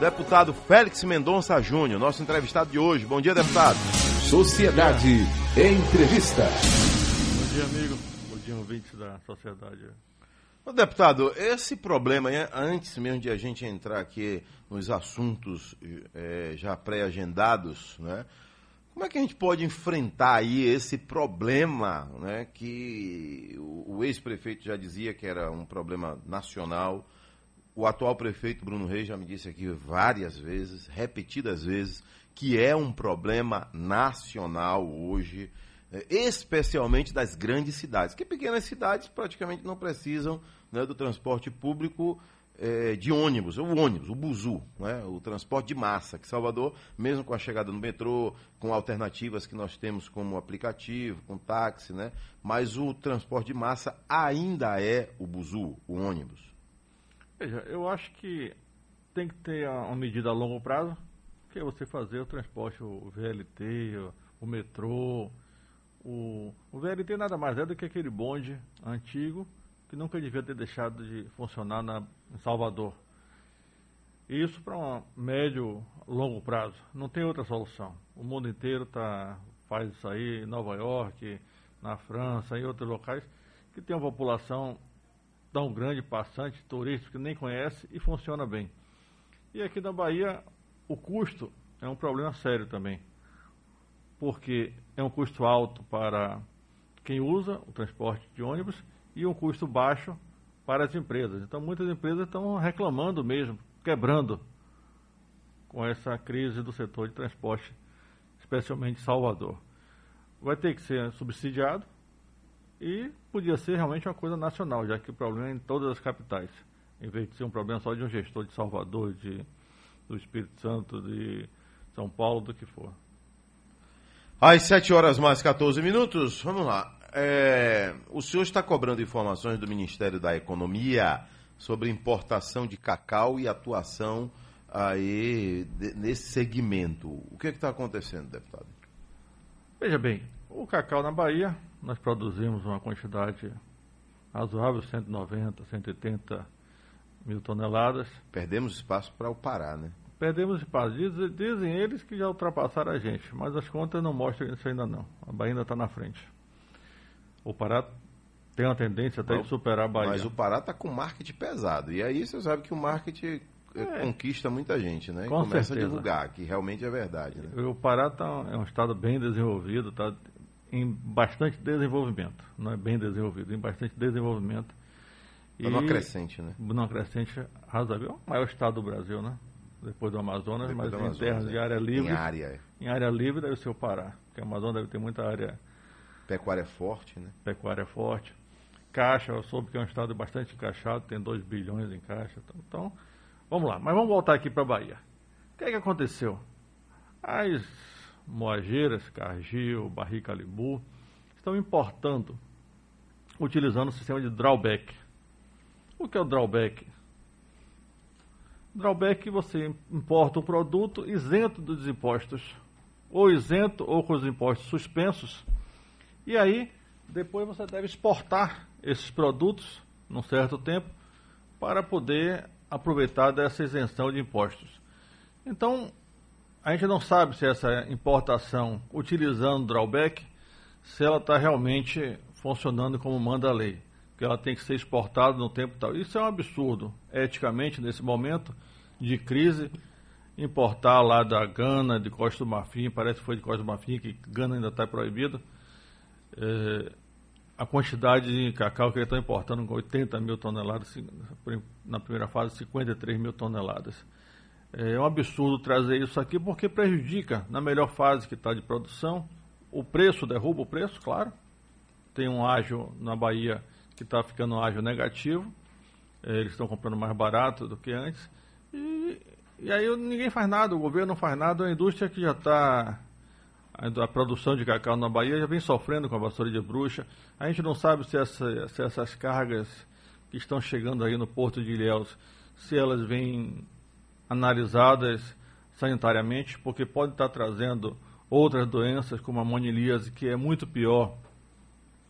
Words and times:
Deputado 0.00 0.54
Félix 0.54 1.04
Mendonça 1.04 1.60
Júnior, 1.60 2.00
nosso 2.00 2.22
entrevistado 2.22 2.70
de 2.70 2.78
hoje. 2.78 3.04
Bom 3.04 3.20
dia, 3.20 3.34
deputado. 3.34 3.76
Sociedade 4.30 5.26
Entrevista. 5.54 6.42
Bom 6.42 7.54
dia, 7.54 7.64
amigo. 7.64 7.98
Bom 8.30 8.38
dia, 8.38 8.56
ouvintes 8.56 8.94
da 8.94 9.18
sociedade. 9.26 9.82
Ô, 10.64 10.72
deputado, 10.72 11.34
esse 11.36 11.76
problema, 11.76 12.30
antes 12.54 12.96
mesmo 12.96 13.20
de 13.20 13.28
a 13.28 13.36
gente 13.36 13.66
entrar 13.66 14.00
aqui 14.00 14.42
nos 14.70 14.88
assuntos 14.88 15.74
é, 16.14 16.54
já 16.56 16.74
pré-agendados, 16.74 17.98
né? 17.98 18.24
Como 18.94 19.04
é 19.04 19.08
que 19.10 19.18
a 19.18 19.20
gente 19.20 19.36
pode 19.36 19.62
enfrentar 19.66 20.36
aí 20.36 20.64
esse 20.64 20.96
problema, 20.96 22.10
né? 22.18 22.46
Que 22.54 23.54
o, 23.58 23.98
o 23.98 24.04
ex-prefeito 24.04 24.64
já 24.64 24.78
dizia 24.78 25.12
que 25.12 25.26
era 25.26 25.50
um 25.50 25.66
problema 25.66 26.18
nacional, 26.24 27.06
o 27.74 27.86
atual 27.86 28.16
prefeito 28.16 28.64
Bruno 28.64 28.86
Reis 28.86 29.06
já 29.08 29.16
me 29.16 29.24
disse 29.24 29.48
aqui 29.48 29.68
várias 29.68 30.38
vezes, 30.38 30.86
repetidas 30.88 31.64
vezes, 31.64 32.02
que 32.34 32.58
é 32.58 32.74
um 32.74 32.92
problema 32.92 33.68
nacional 33.72 34.86
hoje, 34.88 35.50
é, 35.92 36.06
especialmente 36.08 37.12
das 37.12 37.34
grandes 37.34 37.74
cidades, 37.76 38.14
que 38.14 38.24
pequenas 38.24 38.64
cidades 38.64 39.08
praticamente 39.08 39.64
não 39.64 39.76
precisam 39.76 40.40
né, 40.70 40.86
do 40.86 40.94
transporte 40.94 41.50
público 41.50 42.20
é, 42.58 42.94
de 42.94 43.10
ônibus, 43.10 43.56
o 43.56 43.64
ônibus, 43.64 44.10
o 44.10 44.14
buzu, 44.14 44.62
né, 44.78 45.02
o 45.04 45.20
transporte 45.20 45.68
de 45.68 45.74
massa, 45.74 46.18
que 46.18 46.28
Salvador, 46.28 46.74
mesmo 46.96 47.24
com 47.24 47.32
a 47.32 47.38
chegada 47.38 47.72
no 47.72 47.78
metrô, 47.78 48.34
com 48.58 48.74
alternativas 48.74 49.46
que 49.46 49.54
nós 49.54 49.78
temos 49.78 50.08
como 50.08 50.36
aplicativo, 50.36 51.22
com 51.26 51.38
táxi, 51.38 51.92
né, 51.92 52.12
mas 52.42 52.76
o 52.76 52.92
transporte 52.92 53.46
de 53.46 53.54
massa 53.54 53.96
ainda 54.08 54.80
é 54.80 55.10
o 55.18 55.26
buzu, 55.26 55.76
o 55.88 55.94
ônibus. 55.94 56.49
Veja, 57.40 57.60
eu 57.68 57.88
acho 57.88 58.12
que 58.16 58.54
tem 59.14 59.26
que 59.26 59.34
ter 59.36 59.66
uma 59.66 59.96
medida 59.96 60.28
a 60.28 60.32
longo 60.32 60.60
prazo, 60.60 60.94
que 61.48 61.58
é 61.58 61.64
você 61.64 61.86
fazer 61.86 62.20
o 62.20 62.26
transporte, 62.26 62.84
o 62.84 63.10
VLT, 63.16 63.96
o, 63.96 64.14
o 64.42 64.46
metrô. 64.46 65.30
O, 66.04 66.54
o 66.70 66.78
VLT 66.78 67.16
nada 67.16 67.38
mais 67.38 67.56
é 67.56 67.64
do 67.64 67.74
que 67.74 67.86
aquele 67.86 68.10
bonde 68.10 68.60
antigo 68.84 69.48
que 69.88 69.96
nunca 69.96 70.20
devia 70.20 70.42
ter 70.42 70.54
deixado 70.54 71.02
de 71.02 71.30
funcionar 71.30 71.82
na, 71.82 72.06
em 72.30 72.36
Salvador. 72.40 72.92
Isso 74.28 74.60
para 74.62 74.76
um 74.76 75.02
médio, 75.16 75.82
longo 76.06 76.42
prazo. 76.42 76.76
Não 76.92 77.08
tem 77.08 77.24
outra 77.24 77.42
solução. 77.44 77.96
O 78.14 78.22
mundo 78.22 78.50
inteiro 78.50 78.84
tá, 78.84 79.40
faz 79.66 79.90
isso 79.90 80.06
aí, 80.06 80.42
em 80.42 80.46
Nova 80.46 80.74
York, 80.74 81.40
na 81.80 81.96
França, 81.96 82.58
em 82.58 82.66
outros 82.66 82.86
locais, 82.86 83.24
que 83.72 83.80
tem 83.80 83.96
uma 83.96 84.10
população 84.10 84.78
tão 85.52 85.72
grande, 85.72 86.02
passante, 86.02 86.62
turístico, 86.64 87.12
que 87.12 87.18
nem 87.18 87.34
conhece 87.34 87.88
e 87.90 87.98
funciona 87.98 88.46
bem. 88.46 88.70
E 89.52 89.62
aqui 89.62 89.80
na 89.80 89.92
Bahia, 89.92 90.42
o 90.88 90.96
custo 90.96 91.52
é 91.80 91.88
um 91.88 91.96
problema 91.96 92.32
sério 92.34 92.66
também, 92.66 93.00
porque 94.18 94.72
é 94.96 95.02
um 95.02 95.10
custo 95.10 95.44
alto 95.44 95.82
para 95.84 96.40
quem 97.04 97.20
usa 97.20 97.60
o 97.66 97.72
transporte 97.72 98.28
de 98.34 98.42
ônibus 98.42 98.80
e 99.16 99.26
um 99.26 99.34
custo 99.34 99.66
baixo 99.66 100.16
para 100.64 100.84
as 100.84 100.94
empresas. 100.94 101.42
Então, 101.42 101.60
muitas 101.60 101.88
empresas 101.88 102.26
estão 102.26 102.56
reclamando 102.56 103.24
mesmo, 103.24 103.58
quebrando 103.82 104.40
com 105.68 105.84
essa 105.84 106.16
crise 106.18 106.62
do 106.62 106.72
setor 106.72 107.08
de 107.08 107.14
transporte, 107.14 107.74
especialmente 108.38 109.00
Salvador. 109.00 109.58
Vai 110.40 110.56
ter 110.56 110.74
que 110.74 110.80
ser 110.82 111.12
subsidiado, 111.12 111.84
e 112.80 113.12
podia 113.30 113.56
ser 113.56 113.76
realmente 113.76 114.08
uma 114.08 114.14
coisa 114.14 114.36
nacional, 114.36 114.86
já 114.86 114.98
que 114.98 115.10
o 115.10 115.14
problema 115.14 115.48
é 115.48 115.52
em 115.52 115.58
todas 115.58 115.90
as 115.90 116.00
capitais, 116.00 116.50
em 117.00 117.08
vez 117.08 117.28
de 117.28 117.36
ser 117.36 117.44
um 117.44 117.50
problema 117.50 117.80
só 117.80 117.94
de 117.94 118.02
um 118.02 118.08
gestor 118.08 118.46
de 118.46 118.52
Salvador, 118.54 119.12
de, 119.14 119.44
do 120.08 120.16
Espírito 120.16 120.58
Santo, 120.60 121.02
de 121.02 121.48
São 121.94 122.08
Paulo, 122.08 122.40
do 122.40 122.54
que 122.54 122.64
for. 122.64 122.92
Às 124.40 124.62
7 124.62 124.92
horas 124.94 125.18
mais 125.18 125.42
14 125.42 125.82
minutos, 125.82 126.42
vamos 126.42 126.64
lá. 126.64 126.96
É, 127.12 127.94
o 128.08 128.22
senhor 128.22 128.42
está 128.42 128.62
cobrando 128.62 129.02
informações 129.02 129.58
do 129.58 129.68
Ministério 129.68 130.18
da 130.18 130.34
Economia 130.34 131.26
sobre 131.58 131.90
importação 131.90 132.66
de 132.66 132.78
cacau 132.78 133.38
e 133.38 133.46
atuação 133.46 134.30
aí 134.72 135.66
de, 135.76 135.94
nesse 135.94 136.30
segmento. 136.30 137.08
O 137.30 137.36
que 137.38 137.48
é 137.48 137.50
está 137.50 137.68
acontecendo, 137.68 138.30
deputado? 138.30 138.66
Veja 139.78 139.98
bem, 139.98 140.22
o 140.50 140.66
cacau 140.66 141.02
na 141.02 141.12
Bahia 141.12 141.56
nós 141.82 141.98
produzimos 141.98 142.64
uma 142.64 142.78
quantidade 142.78 143.52
razoável, 144.34 144.82
190, 144.82 145.64
180 145.64 146.46
mil 147.24 147.40
toneladas. 147.40 148.08
Perdemos 148.30 148.74
espaço 148.74 149.12
para 149.16 149.30
o 149.30 149.34
Pará, 149.34 149.76
né? 149.76 149.90
Perdemos 150.18 150.60
espaço. 150.60 150.94
Dizem, 150.96 151.30
dizem 151.30 151.74
eles 151.74 152.02
que 152.02 152.16
já 152.16 152.28
ultrapassaram 152.28 152.92
a 152.92 152.98
gente, 152.98 153.34
mas 153.34 153.56
as 153.56 153.68
contas 153.68 154.02
não 154.02 154.12
mostram 154.12 154.52
isso 154.52 154.68
ainda 154.68 154.86
não. 154.86 155.06
A 155.26 155.32
Bahia 155.32 155.52
ainda 155.52 155.62
está 155.62 155.74
na 155.74 155.88
frente. 155.88 156.22
O 157.42 157.54
Pará 157.54 157.88
tem 158.54 158.66
uma 158.66 158.76
tendência 158.76 159.22
até 159.22 159.34
mas, 159.34 159.44
de 159.44 159.48
superar 159.48 159.86
a 159.86 159.88
Bahia. 159.88 160.10
Mas 160.10 160.24
o 160.24 160.30
Pará 160.30 160.58
está 160.58 160.74
com 160.74 160.88
marketing 160.88 161.32
pesado. 161.32 161.92
E 161.92 162.02
aí 162.02 162.26
você 162.26 162.38
sabe 162.42 162.62
que 162.62 162.74
o 162.74 162.76
marketing 162.76 163.40
é. 163.74 164.00
conquista 164.00 164.50
muita 164.50 164.78
gente, 164.78 165.10
né? 165.10 165.24
E 165.24 165.28
com 165.28 165.40
começa 165.42 165.68
certeza. 165.68 165.86
a 165.86 165.88
divulgar, 165.88 166.28
que 166.32 166.44
realmente 166.44 166.84
é 166.84 166.90
verdade. 166.90 167.40
Né? 167.40 167.62
O 167.62 167.74
Pará 167.74 168.10
tá, 168.10 168.26
é 168.50 168.56
um 168.56 168.64
estado 168.64 168.94
bem 168.94 169.18
desenvolvido, 169.18 169.88
está 169.88 170.14
em 170.72 170.90
bastante 170.90 171.58
desenvolvimento. 171.58 172.44
Não 172.56 172.72
é 172.72 172.76
bem 172.76 172.98
desenvolvido, 172.98 173.52
em 173.52 173.58
bastante 173.58 173.94
desenvolvimento. 173.98 174.74
Está 175.58 175.70
numa 175.70 175.86
crescente, 175.86 176.40
né? 176.40 176.54
Numa 176.58 176.88
crescente 176.88 177.46
razoável. 177.68 178.10
É 178.10 178.12
o 178.12 178.30
maior 178.30 178.44
estado 178.44 178.74
do 178.74 178.82
Brasil, 178.82 179.20
né? 179.20 179.36
Depois 179.82 180.12
do 180.12 180.18
Amazonas, 180.18 180.68
Depois 180.68 180.76
mas 180.76 180.90
do 180.90 180.96
Amazonas, 180.96 181.16
em 181.16 181.20
terras 181.20 181.46
é. 181.46 181.48
de 181.48 181.58
área 181.58 181.78
livre. 181.78 182.08
Em 182.08 182.12
área. 182.12 182.60
Em 182.80 182.88
área 182.88 183.10
livre 183.10 183.40
deve 183.40 183.56
ser 183.56 183.68
o 183.68 183.74
Pará. 183.74 184.14
Porque 184.26 184.40
o 184.40 184.44
Amazonas 184.44 184.74
deve 184.76 184.88
ter 184.88 184.98
muita 184.98 185.26
área. 185.26 185.58
Pecuária 186.26 186.64
forte, 186.64 187.18
né? 187.18 187.30
Pecuária 187.44 187.84
forte. 187.86 188.34
Caixa, 188.92 189.32
eu 189.32 189.42
soube 189.44 189.70
que 189.70 189.76
é 189.76 189.80
um 189.80 189.84
estado 189.84 190.14
bastante 190.14 190.54
encaixado, 190.54 191.04
tem 191.06 191.20
2 191.20 191.42
bilhões 191.44 191.92
em 191.92 192.00
caixa. 192.00 192.40
Então, 192.56 192.92
vamos 193.48 193.68
lá. 193.68 193.78
Mas 193.78 193.94
vamos 193.94 194.08
voltar 194.08 194.34
aqui 194.34 194.50
para 194.50 194.62
a 194.62 194.66
Bahia. 194.66 194.98
O 195.54 195.58
que 195.58 195.64
é 195.64 195.70
que 195.70 195.76
aconteceu? 195.76 196.38
As 197.22 197.62
Moageiras, 198.26 199.08
Cargill, 199.10 199.88
Barrica 199.88 200.32
Calibu, 200.32 200.82
estão 201.36 201.56
importando, 201.56 202.38
utilizando 203.38 203.88
o 203.88 203.92
sistema 203.92 204.20
de 204.20 204.30
drawback. 204.30 204.94
O 205.98 206.08
que 206.08 206.16
é 206.16 206.20
o 206.20 206.24
drawback? 206.24 206.86
Drawback 208.74 209.28
você 209.30 209.74
importa 209.90 210.38
o 210.38 210.42
produto 210.42 211.08
isento 211.08 211.60
dos 211.60 211.88
impostos, 211.88 212.54
ou 213.10 213.30
isento 213.30 213.84
ou 213.84 214.04
com 214.04 214.14
os 214.14 214.24
impostos 214.24 214.66
suspensos, 214.68 215.44
e 216.26 216.36
aí 216.36 216.70
depois 217.08 217.46
você 217.46 217.66
deve 217.66 217.86
exportar 217.86 218.68
esses 218.82 219.10
produtos 219.10 219.82
num 220.08 220.22
certo 220.22 220.56
tempo 220.56 220.88
para 221.58 221.82
poder 221.82 222.48
aproveitar 222.70 223.32
dessa 223.32 223.64
isenção 223.64 224.12
de 224.12 224.20
impostos. 224.20 224.80
Então, 225.44 225.90
a 226.62 226.72
gente 226.72 226.86
não 226.86 227.00
sabe 227.00 227.36
se 227.36 227.46
essa 227.46 227.86
importação, 227.88 228.82
utilizando 228.92 229.66
drawback, 229.66 230.22
se 230.82 231.04
ela 231.04 231.16
está 231.16 231.38
realmente 231.38 232.18
funcionando 232.34 232.98
como 232.98 233.18
manda 233.18 233.48
a 233.48 233.52
lei. 233.52 233.78
Que 234.18 234.24
ela 234.24 234.36
tem 234.36 234.54
que 234.54 234.62
ser 234.62 234.74
exportada 234.74 235.38
no 235.38 235.48
tempo 235.48 235.76
tal. 235.78 235.96
Isso 235.96 236.18
é 236.18 236.22
um 236.22 236.26
absurdo, 236.26 236.92
eticamente, 237.12 237.80
nesse 237.80 238.02
momento 238.02 238.54
de 239.00 239.16
crise. 239.16 239.70
Importar 240.36 241.00
lá 241.00 241.22
da 241.22 241.44
Gana, 241.46 241.98
de 241.98 242.10
Costa 242.10 242.44
do 242.44 242.50
Marfim, 242.50 242.90
parece 242.90 243.20
que 243.20 243.24
foi 243.24 243.36
de 243.36 243.42
Costa 243.42 243.58
do 243.58 243.66
Marfim, 243.66 243.98
que 243.98 244.18
Gana 244.28 244.56
ainda 244.56 244.68
está 244.68 244.86
proibido. 244.86 245.40
É, 246.36 246.92
a 247.56 247.66
quantidade 247.66 248.26
de 248.26 248.52
cacau 248.52 248.92
que 248.92 248.98
eles 248.98 249.06
estão 249.06 249.18
importando, 249.18 249.66
com 249.66 249.74
80 249.74 250.20
mil 250.20 250.36
toneladas, 250.36 250.96
na 251.84 252.00
primeira 252.00 252.28
fase, 252.28 252.56
53 252.56 253.18
mil 253.18 253.32
toneladas. 253.32 254.04
É 254.72 254.98
um 254.98 255.04
absurdo 255.04 255.58
trazer 255.58 256.00
isso 256.00 256.20
aqui 256.20 256.38
porque 256.38 256.68
prejudica 256.68 257.44
na 257.50 257.60
melhor 257.60 257.88
fase 257.88 258.28
que 258.28 258.34
está 258.34 258.54
de 258.54 258.62
produção. 258.62 259.28
O 259.70 259.82
preço 259.82 260.26
derruba 260.26 260.62
o 260.62 260.66
preço, 260.66 261.00
claro. 261.00 261.32
Tem 262.14 262.28
um 262.28 262.46
ágio 262.46 262.94
na 263.00 263.16
Bahia 263.16 263.64
que 263.96 264.04
está 264.04 264.22
ficando 264.22 264.54
um 264.54 264.62
ágio 264.62 264.80
negativo. 264.80 265.52
É, 266.22 266.38
eles 266.38 266.52
estão 266.52 266.68
comprando 266.68 266.96
mais 266.96 267.16
barato 267.16 267.66
do 267.66 267.76
que 267.76 267.92
antes. 267.92 268.30
E, 268.72 269.20
e 269.58 269.72
aí 269.72 269.88
ninguém 269.96 270.30
faz 270.30 270.48
nada, 270.48 270.74
o 270.74 270.78
governo 270.78 271.08
não 271.08 271.16
faz 271.16 271.36
nada, 271.36 271.66
a 271.66 271.72
indústria 271.72 272.08
que 272.08 272.20
já 272.20 272.32
está. 272.32 273.00
A 273.74 274.08
produção 274.08 274.54
de 274.54 274.64
cacau 274.64 274.96
na 274.96 275.08
Bahia 275.08 275.38
já 275.38 275.46
vem 275.46 275.58
sofrendo 275.58 276.08
com 276.08 276.14
a 276.14 276.18
vassoura 276.18 276.50
de 276.50 276.60
bruxa. 276.60 277.06
A 277.38 277.48
gente 277.48 277.62
não 277.62 277.74
sabe 277.74 278.06
se, 278.08 278.16
essa, 278.16 278.68
se 278.68 278.82
essas 278.82 279.14
cargas 279.14 279.68
que 280.30 280.36
estão 280.36 280.60
chegando 280.60 281.02
aí 281.02 281.16
no 281.16 281.26
Porto 281.26 281.62
de 281.62 281.72
Ilhéus, 281.72 282.16
se 282.56 282.76
elas 282.76 283.02
vêm 283.02 283.66
analisadas 284.30 285.36
sanitariamente, 285.72 286.56
porque 286.60 286.86
pode 286.86 287.12
estar 287.12 287.28
trazendo 287.28 287.96
outras 288.30 288.66
doenças, 288.68 289.20
como 289.20 289.40
a 289.40 289.44
monilíase, 289.44 290.12
que 290.12 290.28
é 290.28 290.36
muito 290.36 290.66
pior 290.66 291.18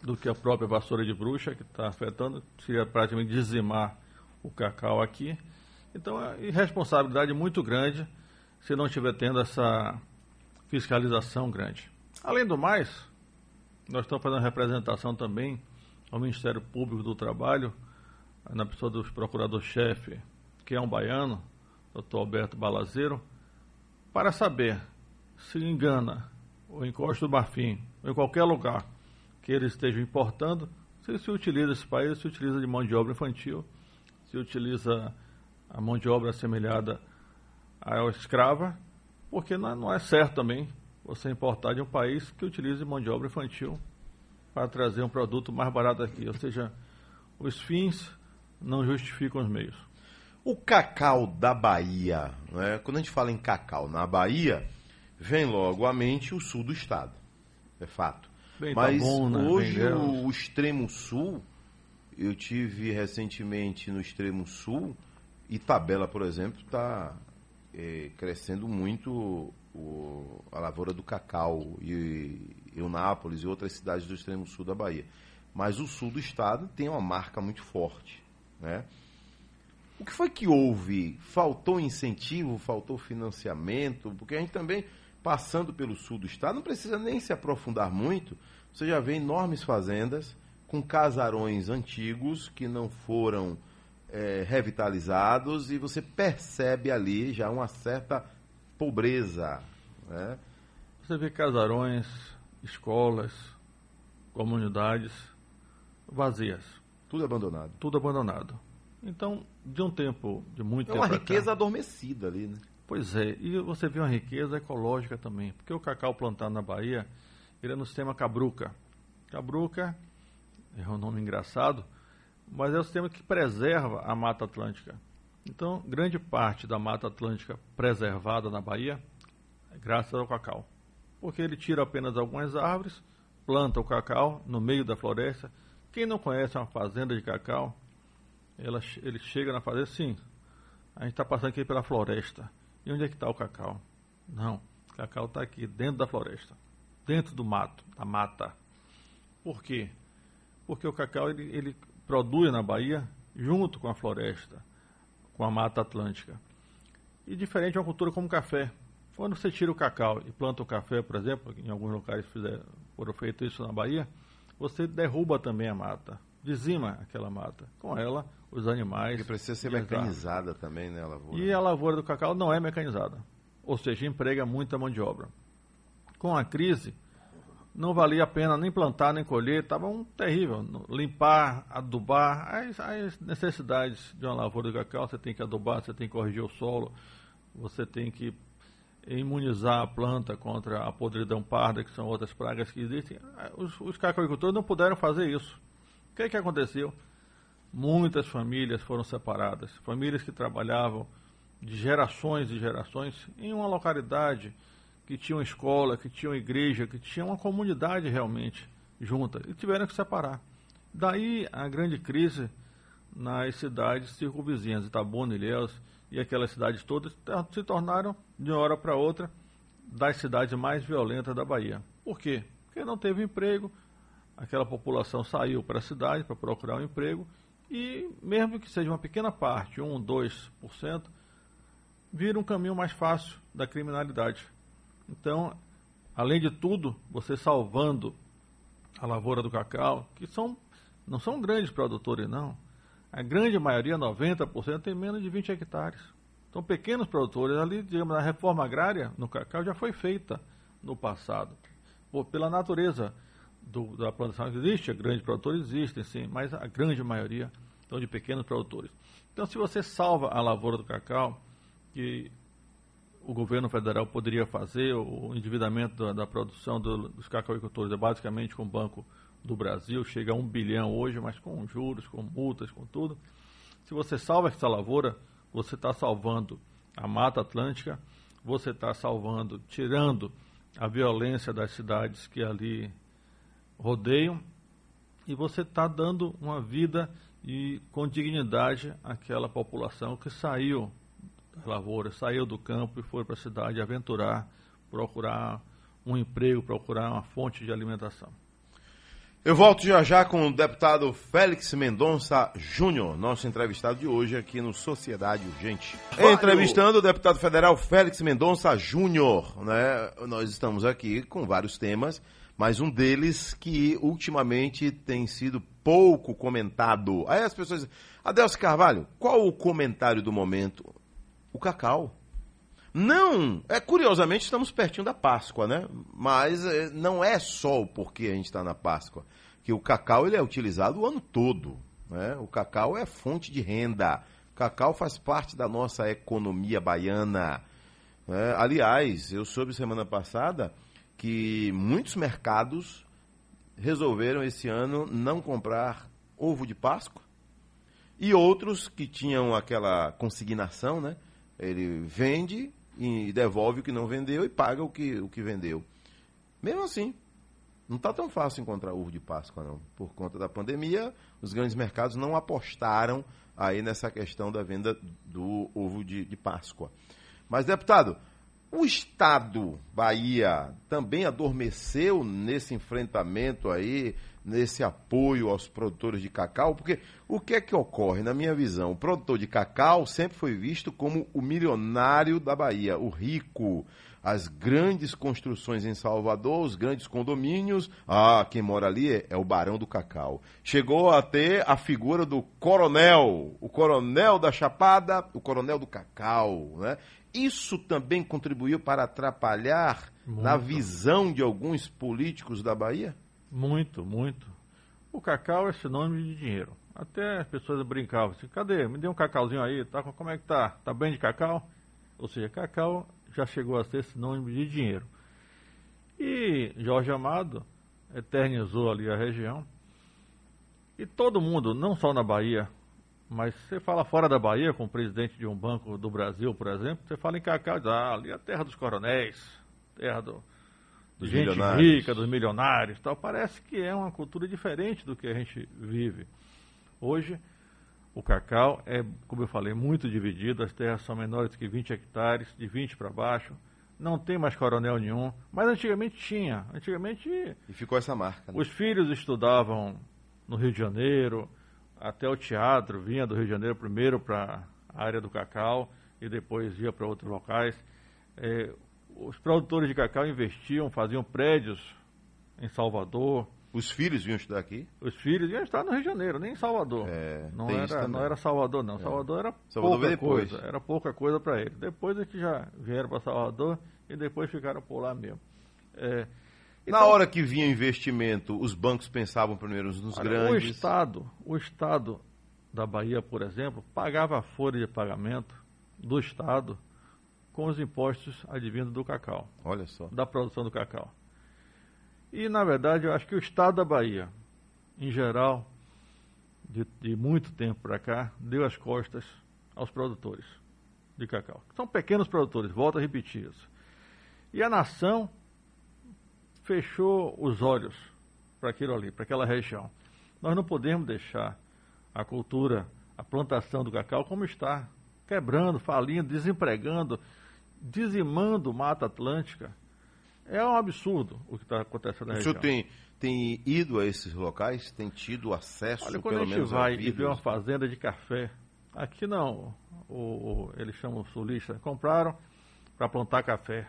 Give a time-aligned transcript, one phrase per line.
[0.03, 3.99] do que a própria vassoura de bruxa, que está afetando, seria praticamente dizimar
[4.43, 5.37] o cacau aqui.
[5.95, 8.07] Então é irresponsabilidade muito grande
[8.61, 9.99] se não estiver tendo essa
[10.69, 11.91] fiscalização grande.
[12.23, 12.89] Além do mais,
[13.89, 15.61] nós estamos fazendo representação também
[16.11, 17.73] ao Ministério Público do Trabalho,
[18.49, 20.21] na pessoa do procurador-chefe,
[20.65, 21.43] que é um baiano,
[22.01, 23.21] doutor Alberto Balazeiro,
[24.13, 24.81] para saber
[25.37, 26.31] se engana
[26.69, 28.87] o encosto do Marfim, ou em qualquer lugar
[29.43, 30.69] que eles estejam importando,
[31.03, 33.65] se se utiliza esse país, se utiliza de mão de obra infantil,
[34.27, 35.15] se utiliza
[35.69, 37.01] a mão de obra assemelhada
[37.81, 38.79] à escrava,
[39.31, 40.69] porque não, não é certo também
[41.05, 43.79] você importar de um país que utilize mão de obra infantil
[44.53, 46.27] para trazer um produto mais barato aqui.
[46.27, 46.73] Ou seja,
[47.39, 48.15] os fins
[48.61, 49.90] não justificam os meios.
[50.45, 52.79] O cacau da Bahia, né?
[52.83, 54.67] quando a gente fala em cacau na Bahia,
[55.19, 57.13] vem logo à mente o sul do estado.
[57.79, 58.31] É fato.
[58.59, 59.97] Bem, Mas Itabuna, hoje Vendeu.
[59.99, 61.43] o, o extremo sul,
[62.17, 64.97] eu tive recentemente no extremo sul,
[65.49, 67.17] Itabela, por exemplo, está
[68.17, 72.39] crescendo muito o- a lavoura do cacau e
[72.75, 75.05] Eunápolis e outras cidades do extremo sul da Bahia.
[75.55, 78.23] Mas o sul do estado tem uma marca muito forte,
[78.61, 78.85] né?
[80.01, 81.19] O que foi que houve?
[81.21, 84.11] Faltou incentivo, faltou financiamento?
[84.19, 84.85] Porque a gente também,
[85.23, 88.35] passando pelo sul do estado, não precisa nem se aprofundar muito.
[88.73, 90.35] Você já vê enormes fazendas
[90.67, 93.59] com casarões antigos que não foram
[94.09, 98.25] eh, revitalizados e você percebe ali já uma certa
[98.79, 99.63] pobreza.
[100.09, 100.39] Né?
[101.03, 102.07] Você vê casarões,
[102.63, 103.33] escolas,
[104.33, 105.13] comunidades
[106.11, 106.65] vazias,
[107.09, 107.73] Tudo abandonado.
[107.79, 108.70] tudo abandonado.
[109.03, 112.59] Então, de um tempo, de muito É tempo uma pra cá- riqueza adormecida ali, né?
[112.87, 117.07] Pois é, e você vê uma riqueza ecológica também, porque o cacau plantado na Bahia,
[117.63, 118.75] ele é no sistema Cabruca.
[119.29, 119.97] Cabruca
[120.77, 121.85] é um nome engraçado,
[122.51, 124.97] mas é o sistema que preserva a Mata Atlântica.
[125.49, 129.01] Então, grande parte da Mata Atlântica preservada na Bahia
[129.73, 130.67] é graças ao cacau.
[131.21, 133.01] Porque ele tira apenas algumas árvores,
[133.47, 135.51] planta o cacau no meio da floresta.
[135.93, 137.77] Quem não conhece uma fazenda de cacau,
[138.63, 140.17] ela, ele chega na fazenda, sim,
[140.95, 142.51] a gente está passando aqui pela floresta.
[142.85, 143.81] E onde é que está o cacau?
[144.29, 144.61] Não,
[144.91, 146.55] o cacau está aqui, dentro da floresta,
[147.07, 148.55] dentro do mato, da mata.
[149.43, 149.91] Por quê?
[150.67, 151.77] Porque o cacau ele, ele
[152.07, 154.63] produz na Bahia junto com a floresta,
[155.35, 156.41] com a mata atlântica.
[157.27, 158.71] E diferente de uma cultura como o café.
[159.17, 162.65] Quando você tira o cacau e planta o café, por exemplo, em alguns locais fizeram,
[162.97, 164.09] foram feito isso na Bahia,
[164.59, 167.69] você derruba também a mata, dizima aquela mata.
[167.79, 169.17] Com ela, os animais.
[169.17, 171.43] Porque precisa ser mecanizada também, né, a lavoura?
[171.43, 173.19] e a lavoura do cacau não é mecanizada,
[173.63, 175.29] ou seja, emprega muita mão de obra.
[176.19, 176.95] Com a crise,
[177.75, 180.63] não valia a pena nem plantar nem colher, estava um terrível.
[180.89, 185.95] Limpar, adubar, as, as necessidades de uma lavoura de cacau, você tem que adubar, você
[185.95, 186.93] tem que corrigir o solo,
[187.55, 188.35] você tem que
[189.07, 193.19] imunizar a planta contra a podridão parda, que são outras pragas que existem.
[193.57, 195.61] Os, os cacauicultores não puderam fazer isso.
[196.13, 196.93] O que, que aconteceu?
[197.73, 201.07] Muitas famílias foram separadas, famílias que trabalhavam
[201.63, 204.53] de gerações e gerações em uma localidade
[205.07, 208.69] que tinha uma escola, que tinha uma igreja, que tinha uma comunidade realmente
[209.01, 210.41] junta, e tiveram que separar.
[210.93, 212.51] Daí a grande crise
[213.15, 215.73] nas cidades circunvizinhas, Itabuna, Ilhéus
[216.11, 217.17] e aquelas cidades todas
[217.53, 219.31] se tornaram, de uma hora para outra,
[219.85, 221.83] das cidades mais violentas da Bahia.
[222.05, 222.43] Por quê?
[222.67, 223.71] Porque não teve emprego,
[224.37, 227.27] aquela população saiu para a cidade para procurar um emprego
[227.71, 231.03] e, mesmo que seja uma pequena parte, 1, 2%,
[232.13, 234.47] vira um caminho mais fácil da criminalidade.
[235.09, 235.57] Então,
[236.15, 238.15] além de tudo, você salvando
[238.99, 240.57] a lavoura do cacau, que são,
[241.07, 242.57] não são grandes produtores, não.
[243.13, 246.01] A grande maioria, 90%, tem menos de 20 hectares.
[246.53, 247.57] São pequenos produtores.
[247.57, 250.41] Ali, digamos, a reforma agrária no cacau já foi feita
[250.83, 251.57] no passado.
[252.31, 253.15] Pela natureza
[253.71, 257.51] do, da plantação existe, grandes produtores existem, sim, mas a grande maioria
[257.89, 258.91] são de pequenos produtores.
[259.33, 261.41] Então, se você salva a lavoura do cacau,
[261.93, 262.31] que
[263.23, 268.55] o governo federal poderia fazer, o endividamento da, da produção do, dos cacauicultores é basicamente
[268.55, 269.05] com o Banco
[269.45, 273.17] do Brasil, chega a um bilhão hoje, mas com juros, com multas, com tudo.
[273.85, 275.17] Se você salva essa lavoura,
[275.53, 276.59] você está salvando
[276.97, 277.99] a Mata Atlântica,
[278.45, 280.31] você está salvando, tirando
[280.79, 282.93] a violência das cidades que ali
[283.81, 284.41] rodeiam,
[285.27, 287.11] e você está dando uma vida
[287.43, 290.93] e com dignidade àquela população que saiu
[291.57, 294.47] das lavouras, saiu do campo e foi para a cidade aventurar,
[294.91, 295.63] procurar
[296.05, 298.29] um emprego, procurar uma fonte de alimentação.
[299.43, 304.61] Eu volto já já com o deputado Félix Mendonça Júnior, nosso entrevistado de hoje aqui
[304.61, 305.97] no Sociedade Urgente.
[306.15, 306.33] Valeu.
[306.33, 310.13] Entrevistando o deputado federal Félix Mendonça Júnior, né?
[310.27, 312.21] Nós estamos aqui com vários temas,
[312.61, 317.25] mas um deles que ultimamente tem sido pouco comentado.
[317.27, 320.95] Aí as pessoas dizem, Adelso Carvalho, qual o comentário do momento?
[321.55, 322.15] O cacau.
[322.93, 325.89] Não, é curiosamente estamos pertinho da Páscoa, né?
[326.13, 329.25] Mas é, não é só o porquê a gente está na Páscoa,
[329.65, 331.79] que o cacau ele é utilizado o ano todo,
[332.11, 332.37] né?
[332.37, 337.63] O cacau é fonte de renda, o cacau faz parte da nossa economia baiana.
[338.29, 338.55] né?
[338.55, 340.75] aliás, eu soube semana passada
[341.21, 343.07] que muitos mercados
[343.77, 347.23] resolveram esse ano não comprar ovo de Páscoa
[348.19, 351.19] e outros que tinham aquela consignação, né?
[351.59, 355.85] Ele vende e devolve o que não vendeu e paga o que, o que vendeu.
[356.63, 357.15] Mesmo assim,
[357.87, 359.79] não está tão fácil encontrar ovo de Páscoa, não.
[359.95, 363.23] Por conta da pandemia, os grandes mercados não apostaram
[363.55, 364.97] aí nessa questão da venda
[365.27, 366.91] do ovo de, de Páscoa.
[367.47, 368.17] Mas, deputado,
[368.73, 376.75] o Estado Bahia também adormeceu nesse enfrentamento aí, nesse apoio aos produtores de cacau?
[376.75, 378.93] Porque o que é que ocorre, na minha visão?
[378.93, 383.85] O produtor de cacau sempre foi visto como o milionário da Bahia, o rico.
[384.23, 387.91] As grandes construções em Salvador, os grandes condomínios.
[388.07, 390.43] Ah, quem mora ali é, é o Barão do Cacau.
[390.63, 396.77] Chegou a ter a figura do coronel, o coronel da Chapada, o coronel do Cacau,
[396.77, 396.99] né?
[397.33, 400.67] Isso também contribuiu para atrapalhar na Muito.
[400.67, 403.15] visão de alguns políticos da Bahia?
[403.51, 404.47] Muito, muito.
[405.13, 406.77] O cacau é sinônimo de dinheiro.
[406.95, 408.87] Até as pessoas brincavam assim, cadê?
[408.87, 410.03] Me dê um cacauzinho aí, tá?
[410.03, 410.71] Como é que tá?
[410.85, 411.67] Tá bem de cacau?
[412.19, 415.07] Ou seja, cacau já chegou a ser sinônimo de dinheiro.
[416.19, 417.65] E Jorge Amado
[418.15, 419.65] eternizou ali a região.
[420.99, 422.69] E todo mundo, não só na Bahia,
[423.31, 426.67] mas você fala fora da Bahia, com o presidente de um banco do Brasil, por
[426.67, 429.41] exemplo, você fala em cacau, diz, ah, ali é a terra dos coronéis,
[429.97, 430.43] terra do,
[431.21, 433.15] Dos gente rica, dos milionários, tal.
[433.15, 436.27] Parece que é uma cultura diferente do que a gente vive.
[436.99, 437.39] Hoje,
[438.15, 440.63] o cacau é, como eu falei, muito dividido.
[440.63, 443.55] As terras são menores que 20 hectares, de 20 para baixo.
[443.99, 446.65] Não tem mais coronel nenhum, mas antigamente tinha.
[446.73, 447.29] Antigamente
[447.69, 448.51] E ficou essa marca.
[448.51, 448.59] Né?
[448.59, 450.01] os filhos estudavam
[450.49, 451.51] no Rio de Janeiro,
[452.01, 456.29] até o teatro vinha do Rio de Janeiro primeiro para a área do cacau e
[456.29, 457.79] depois ia para outros locais.
[458.39, 458.73] Eh,
[459.17, 461.79] os produtores de cacau investiam, faziam prédios
[462.59, 463.47] em Salvador.
[463.73, 464.89] Os filhos vinham estudar aqui?
[465.01, 467.07] Os filhos iam estar no Rio de Janeiro, nem em Salvador.
[467.09, 468.99] É, não, era, não era Salvador, não.
[468.99, 470.59] Salvador era Salvador pouca coisa.
[470.59, 471.79] Era pouca coisa para eles.
[471.79, 473.79] Depois é que já vieram para Salvador
[474.09, 475.41] e depois ficaram por lá mesmo.
[475.95, 476.27] É,
[476.87, 480.69] Na então, hora que vinha investimento, os bancos pensavam primeiro nos Olha, grandes.
[480.69, 482.21] O Estado, o Estado
[482.73, 485.55] da Bahia, por exemplo, pagava a folha de pagamento
[485.99, 486.79] do Estado
[487.53, 490.09] com os impostos advindos do cacau, Olha só.
[490.09, 491.13] da produção do cacau.
[492.33, 494.29] E, na verdade, eu acho que o Estado da Bahia,
[494.99, 495.69] em geral,
[496.69, 499.25] de, de muito tempo para cá, deu as costas
[499.75, 500.45] aos produtores
[501.19, 501.63] de cacau.
[501.75, 503.69] São pequenos produtores, volto a repetir isso.
[504.53, 505.29] E a nação
[506.71, 507.97] fechou os olhos
[508.61, 509.91] para aquilo ali, para aquela região.
[510.41, 511.59] Nós não podemos deixar
[512.15, 512.87] a cultura,
[513.19, 514.89] a plantação do cacau como está,
[515.27, 517.19] quebrando, falindo, desempregando,
[517.83, 519.75] dizimando Mata Atlântica.
[520.47, 522.53] É um absurdo o que está acontecendo na O região.
[522.53, 522.87] senhor tem,
[523.19, 524.93] tem ido a esses locais?
[524.93, 527.97] Tem tido acesso, Olha, quando pelo a gente menos, vai e vê uma fazenda de
[527.97, 528.49] café,
[528.95, 529.75] aqui não,
[530.09, 532.37] o, o- eles chamam sulista, compraram
[532.97, 533.89] para plantar café.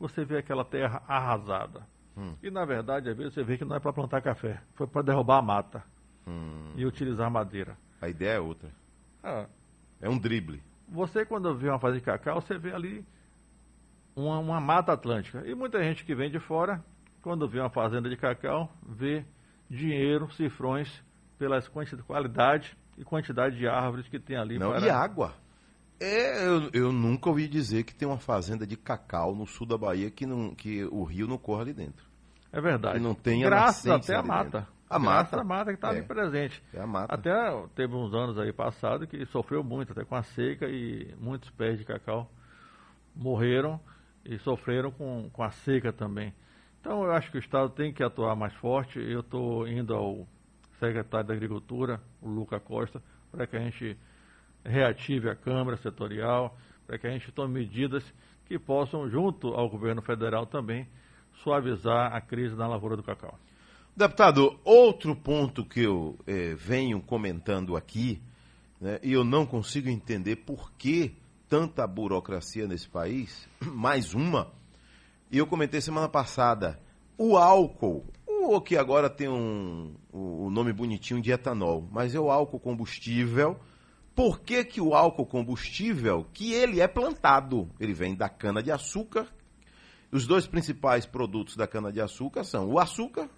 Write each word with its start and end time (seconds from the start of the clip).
Você 0.00 0.24
vê 0.24 0.38
aquela 0.38 0.64
terra 0.64 1.02
arrasada. 1.06 1.86
Hum. 2.18 2.34
E 2.42 2.50
na 2.50 2.64
verdade, 2.64 3.08
às 3.08 3.16
vezes 3.16 3.32
você 3.34 3.44
vê 3.44 3.56
que 3.56 3.64
não 3.64 3.76
é 3.76 3.80
para 3.80 3.92
plantar 3.92 4.20
café, 4.20 4.60
foi 4.74 4.86
para 4.86 5.02
derrubar 5.02 5.38
a 5.38 5.42
mata 5.42 5.84
Hum, 6.26 6.72
e 6.76 6.84
utilizar 6.84 7.30
madeira. 7.30 7.76
a 8.00 8.08
ideia 8.08 8.36
é 8.36 8.40
outra. 8.40 8.70
Ah, 9.22 9.46
É 10.00 10.08
um 10.08 10.18
drible. 10.18 10.62
você 10.88 11.24
quando 11.24 11.54
vê 11.56 11.68
uma 11.68 11.78
fazenda 11.78 12.00
de 12.00 12.04
cacau, 12.04 12.40
você 12.40 12.58
vê 12.58 12.72
ali 12.74 13.04
uma, 14.16 14.38
uma 14.38 14.60
mata 14.60 14.92
atlântica. 14.92 15.46
E 15.46 15.54
muita 15.54 15.82
gente 15.82 16.04
que 16.04 16.14
vem 16.14 16.30
de 16.30 16.40
fora, 16.40 16.84
quando 17.22 17.48
vê 17.48 17.60
uma 17.60 17.70
fazenda 17.70 18.08
de 18.08 18.16
cacau, 18.16 18.70
vê 18.86 19.24
dinheiro, 19.70 20.30
cifrões, 20.32 21.02
pelas 21.38 21.68
quantidade, 21.68 22.02
qualidade 22.02 22.76
e 22.96 23.04
quantidade 23.04 23.56
de 23.56 23.68
árvores 23.68 24.08
que 24.08 24.18
tem 24.18 24.36
ali. 24.36 24.58
Não, 24.58 24.70
para- 24.72 24.86
E 24.86 24.90
água. 24.90 25.34
É, 26.00 26.46
eu, 26.46 26.70
eu 26.72 26.92
nunca 26.92 27.28
ouvi 27.28 27.48
dizer 27.48 27.82
que 27.84 27.92
tem 27.94 28.06
uma 28.06 28.18
fazenda 28.18 28.64
de 28.66 28.76
cacau 28.76 29.34
no 29.34 29.46
sul 29.46 29.66
da 29.66 29.76
Bahia 29.76 30.10
que, 30.10 30.26
não, 30.26 30.54
que 30.54 30.84
o 30.84 31.02
rio 31.04 31.26
não 31.26 31.36
corre 31.38 31.62
ali 31.62 31.72
dentro. 31.74 32.06
É 32.52 32.60
verdade. 32.60 32.98
Não 33.00 33.14
tem 33.14 33.44
a 33.44 33.48
Graças 33.48 33.84
nascente 33.84 34.12
até 34.12 34.20
a 34.20 34.22
mata. 34.22 34.68
A 34.90 34.98
mata. 34.98 35.40
à 35.40 35.44
mata 35.44 35.70
que 35.70 35.76
está 35.76 35.90
ali 35.90 35.98
É. 35.98 36.02
presente. 36.02 36.62
É 36.72 36.80
a. 36.80 37.04
Até 37.04 37.32
teve 37.74 37.94
uns 37.94 38.14
anos 38.14 38.38
aí 38.38 38.52
passado 38.52 39.06
que 39.06 39.24
sofreu 39.26 39.62
muito, 39.62 39.92
até 39.92 40.04
com 40.04 40.14
a 40.14 40.22
seca, 40.22 40.66
e 40.66 41.14
muitos 41.20 41.50
pés 41.50 41.78
de 41.78 41.84
cacau 41.84 42.30
morreram 43.14 43.78
e 44.24 44.38
sofreram 44.38 44.90
com, 44.90 45.28
com 45.30 45.42
a 45.42 45.50
seca 45.50 45.92
também. 45.92 46.32
Então 46.80 47.04
eu 47.04 47.12
acho 47.12 47.30
que 47.30 47.36
o 47.36 47.40
Estado 47.40 47.68
tem 47.70 47.92
que 47.92 48.02
atuar 48.02 48.34
mais 48.34 48.54
forte. 48.54 48.98
Eu 48.98 49.20
estou 49.20 49.68
indo 49.68 49.94
ao 49.94 50.26
secretário 50.78 51.26
da 51.26 51.34
Agricultura, 51.34 52.00
o 52.22 52.28
Luca 52.28 52.58
Costa, 52.58 53.02
para 53.30 53.46
que 53.46 53.56
a 53.56 53.60
gente 53.60 53.98
reative 54.64 55.28
a 55.28 55.34
Câmara 55.36 55.76
Setorial, 55.76 56.56
para 56.86 56.98
que 56.98 57.06
a 57.06 57.10
gente 57.10 57.30
tome 57.32 57.54
medidas 57.54 58.04
que 58.46 58.58
possam, 58.58 59.08
junto 59.10 59.48
ao 59.48 59.68
governo 59.68 60.00
federal 60.00 60.46
também, 60.46 60.88
suavizar 61.42 62.14
a 62.14 62.20
crise 62.20 62.54
na 62.54 62.66
lavoura 62.66 62.96
do 62.96 63.02
cacau. 63.02 63.38
Deputado, 63.96 64.58
outro 64.64 65.16
ponto 65.16 65.64
que 65.64 65.82
eu 65.82 66.16
eh, 66.26 66.54
venho 66.54 67.00
comentando 67.00 67.76
aqui, 67.76 68.22
né, 68.80 69.00
e 69.02 69.12
eu 69.12 69.24
não 69.24 69.44
consigo 69.44 69.88
entender 69.88 70.36
por 70.36 70.72
que 70.72 71.16
tanta 71.48 71.86
burocracia 71.86 72.66
nesse 72.68 72.88
país, 72.88 73.48
mais 73.60 74.14
uma, 74.14 74.52
e 75.30 75.38
eu 75.38 75.46
comentei 75.46 75.80
semana 75.80 76.08
passada, 76.08 76.80
o 77.18 77.36
álcool, 77.36 78.06
o 78.26 78.60
que 78.60 78.76
agora 78.76 79.10
tem 79.10 79.28
um, 79.28 79.94
o 80.12 80.48
nome 80.48 80.72
bonitinho 80.72 81.20
de 81.20 81.30
etanol, 81.30 81.86
mas 81.90 82.14
é 82.14 82.20
o 82.20 82.30
álcool 82.30 82.60
combustível. 82.60 83.58
Por 84.14 84.40
que, 84.40 84.64
que 84.64 84.80
o 84.80 84.94
álcool 84.94 85.26
combustível, 85.26 86.26
que 86.32 86.52
ele 86.54 86.80
é 86.80 86.88
plantado, 86.88 87.68
ele 87.78 87.92
vem 87.92 88.14
da 88.14 88.28
cana 88.28 88.62
de 88.62 88.72
açúcar. 88.72 89.26
Os 90.10 90.26
dois 90.26 90.46
principais 90.46 91.04
produtos 91.04 91.56
da 91.56 91.66
cana 91.66 91.92
de 91.92 92.00
açúcar 92.00 92.44
são 92.44 92.68
o 92.68 92.78
açúcar 92.78 93.28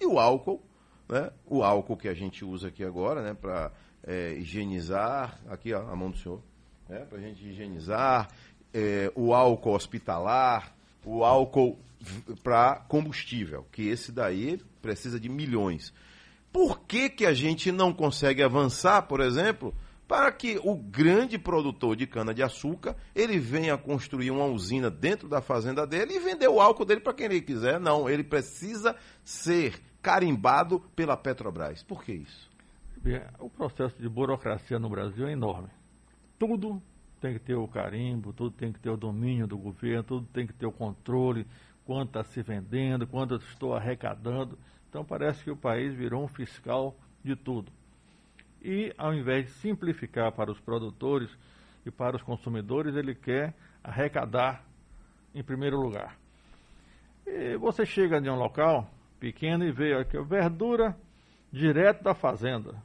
e 0.00 0.06
o 0.06 0.18
álcool, 0.18 0.60
né? 1.08 1.30
O 1.46 1.62
álcool 1.62 1.96
que 1.96 2.08
a 2.08 2.14
gente 2.14 2.44
usa 2.44 2.68
aqui 2.68 2.84
agora, 2.84 3.22
né, 3.22 3.34
para 3.34 3.72
é, 4.04 4.32
higienizar, 4.34 5.38
aqui 5.48 5.72
ó, 5.72 5.80
a 5.80 5.96
mão 5.96 6.10
do 6.10 6.18
senhor, 6.18 6.42
né, 6.88 7.04
para 7.08 7.18
a 7.18 7.20
gente 7.20 7.46
higienizar, 7.46 8.28
é, 8.74 9.12
o 9.14 9.32
álcool 9.32 9.74
hospitalar, 9.74 10.74
o 11.04 11.24
álcool 11.24 11.78
para 12.42 12.76
combustível, 12.88 13.66
que 13.72 13.88
esse 13.88 14.12
daí 14.12 14.60
precisa 14.82 15.18
de 15.18 15.28
milhões. 15.28 15.92
Por 16.52 16.80
que, 16.80 17.08
que 17.08 17.26
a 17.26 17.34
gente 17.34 17.70
não 17.70 17.92
consegue 17.92 18.42
avançar, 18.42 19.02
por 19.02 19.20
exemplo, 19.20 19.74
para 20.08 20.32
que 20.32 20.58
o 20.64 20.74
grande 20.74 21.38
produtor 21.38 21.94
de 21.94 22.06
cana-de-açúcar 22.06 22.96
ele 23.14 23.38
venha 23.38 23.76
construir 23.76 24.30
uma 24.30 24.46
usina 24.46 24.90
dentro 24.90 25.28
da 25.28 25.42
fazenda 25.42 25.86
dele 25.86 26.14
e 26.14 26.18
vender 26.18 26.48
o 26.48 26.62
álcool 26.62 26.86
dele 26.86 27.00
para 27.00 27.12
quem 27.12 27.26
ele 27.26 27.42
quiser? 27.42 27.78
Não, 27.78 28.08
ele 28.08 28.24
precisa 28.24 28.96
ser 29.22 29.78
carimbado 30.00 30.80
pela 30.96 31.14
Petrobras. 31.14 31.82
Por 31.82 32.02
que 32.02 32.12
isso? 32.12 32.48
O 33.38 33.50
processo 33.50 34.00
de 34.00 34.08
burocracia 34.08 34.78
no 34.78 34.88
Brasil 34.88 35.28
é 35.28 35.32
enorme. 35.32 35.68
Tudo 36.38 36.82
tem 37.20 37.34
que 37.34 37.40
ter 37.40 37.54
o 37.54 37.68
carimbo, 37.68 38.32
tudo 38.32 38.50
tem 38.50 38.72
que 38.72 38.80
ter 38.80 38.90
o 38.90 38.96
domínio 38.96 39.46
do 39.46 39.58
governo, 39.58 40.02
tudo 40.02 40.26
tem 40.32 40.46
que 40.46 40.54
ter 40.54 40.66
o 40.66 40.72
controle, 40.72 41.46
quanto 41.84 42.08
está 42.08 42.24
se 42.24 42.42
vendendo, 42.42 43.06
quanto 43.06 43.36
estou 43.36 43.74
arrecadando. 43.74 44.58
Então 44.88 45.04
parece 45.04 45.44
que 45.44 45.50
o 45.50 45.56
país 45.56 45.94
virou 45.94 46.24
um 46.24 46.28
fiscal 46.28 46.96
de 47.22 47.36
tudo. 47.36 47.70
E 48.62 48.92
ao 48.98 49.14
invés 49.14 49.46
de 49.46 49.52
simplificar 49.52 50.32
para 50.32 50.50
os 50.50 50.60
produtores 50.60 51.30
e 51.86 51.90
para 51.90 52.16
os 52.16 52.22
consumidores, 52.22 52.96
ele 52.96 53.14
quer 53.14 53.54
arrecadar 53.82 54.64
em 55.34 55.42
primeiro 55.42 55.76
lugar. 55.80 56.16
E 57.26 57.56
você 57.56 57.84
chega 57.86 58.20
de 58.20 58.28
um 58.28 58.36
local 58.36 58.90
pequeno 59.20 59.64
e 59.64 59.70
vê 59.70 59.94
aqui, 59.94 60.18
verdura 60.22 60.96
direto 61.52 62.02
da 62.02 62.14
fazenda. 62.14 62.82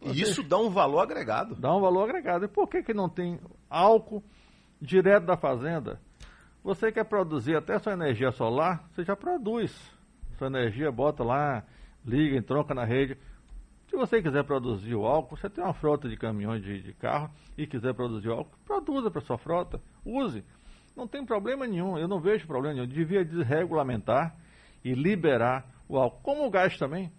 Você 0.00 0.22
Isso 0.22 0.42
dá 0.42 0.58
um 0.58 0.70
valor 0.70 1.00
agregado. 1.00 1.54
Dá 1.54 1.74
um 1.74 1.80
valor 1.80 2.08
agregado. 2.08 2.44
E 2.44 2.48
por 2.48 2.68
que, 2.68 2.82
que 2.82 2.94
não 2.94 3.08
tem 3.08 3.38
álcool 3.68 4.22
direto 4.80 5.26
da 5.26 5.36
fazenda? 5.36 6.00
Você 6.62 6.90
quer 6.90 7.04
produzir 7.04 7.56
até 7.56 7.78
sua 7.78 7.92
energia 7.92 8.32
solar, 8.32 8.88
você 8.90 9.04
já 9.04 9.14
produz. 9.14 9.72
Sua 10.38 10.46
energia, 10.46 10.90
bota 10.90 11.22
lá, 11.22 11.64
liga, 12.04 12.36
entronca 12.36 12.74
na 12.74 12.84
rede. 12.84 13.16
Se 13.90 13.96
você 13.96 14.22
quiser 14.22 14.44
produzir 14.44 14.94
o 14.94 15.04
álcool, 15.04 15.36
você 15.36 15.50
tem 15.50 15.64
uma 15.64 15.74
frota 15.74 16.08
de 16.08 16.16
caminhões 16.16 16.62
de, 16.62 16.80
de 16.80 16.92
carro 16.94 17.28
e 17.58 17.66
quiser 17.66 17.92
produzir 17.92 18.28
o 18.28 18.34
álcool, 18.34 18.56
produza 18.64 19.10
para 19.10 19.20
sua 19.20 19.36
frota, 19.36 19.80
use. 20.04 20.44
Não 20.96 21.08
tem 21.08 21.26
problema 21.26 21.66
nenhum, 21.66 21.98
eu 21.98 22.06
não 22.06 22.20
vejo 22.20 22.46
problema 22.46 22.76
nenhum. 22.76 22.86
Devia 22.86 23.24
desregulamentar 23.24 24.36
e 24.84 24.94
liberar 24.94 25.66
o 25.88 25.98
álcool. 25.98 26.20
Como 26.22 26.46
o 26.46 26.50
gás 26.50 26.78
também. 26.78 27.12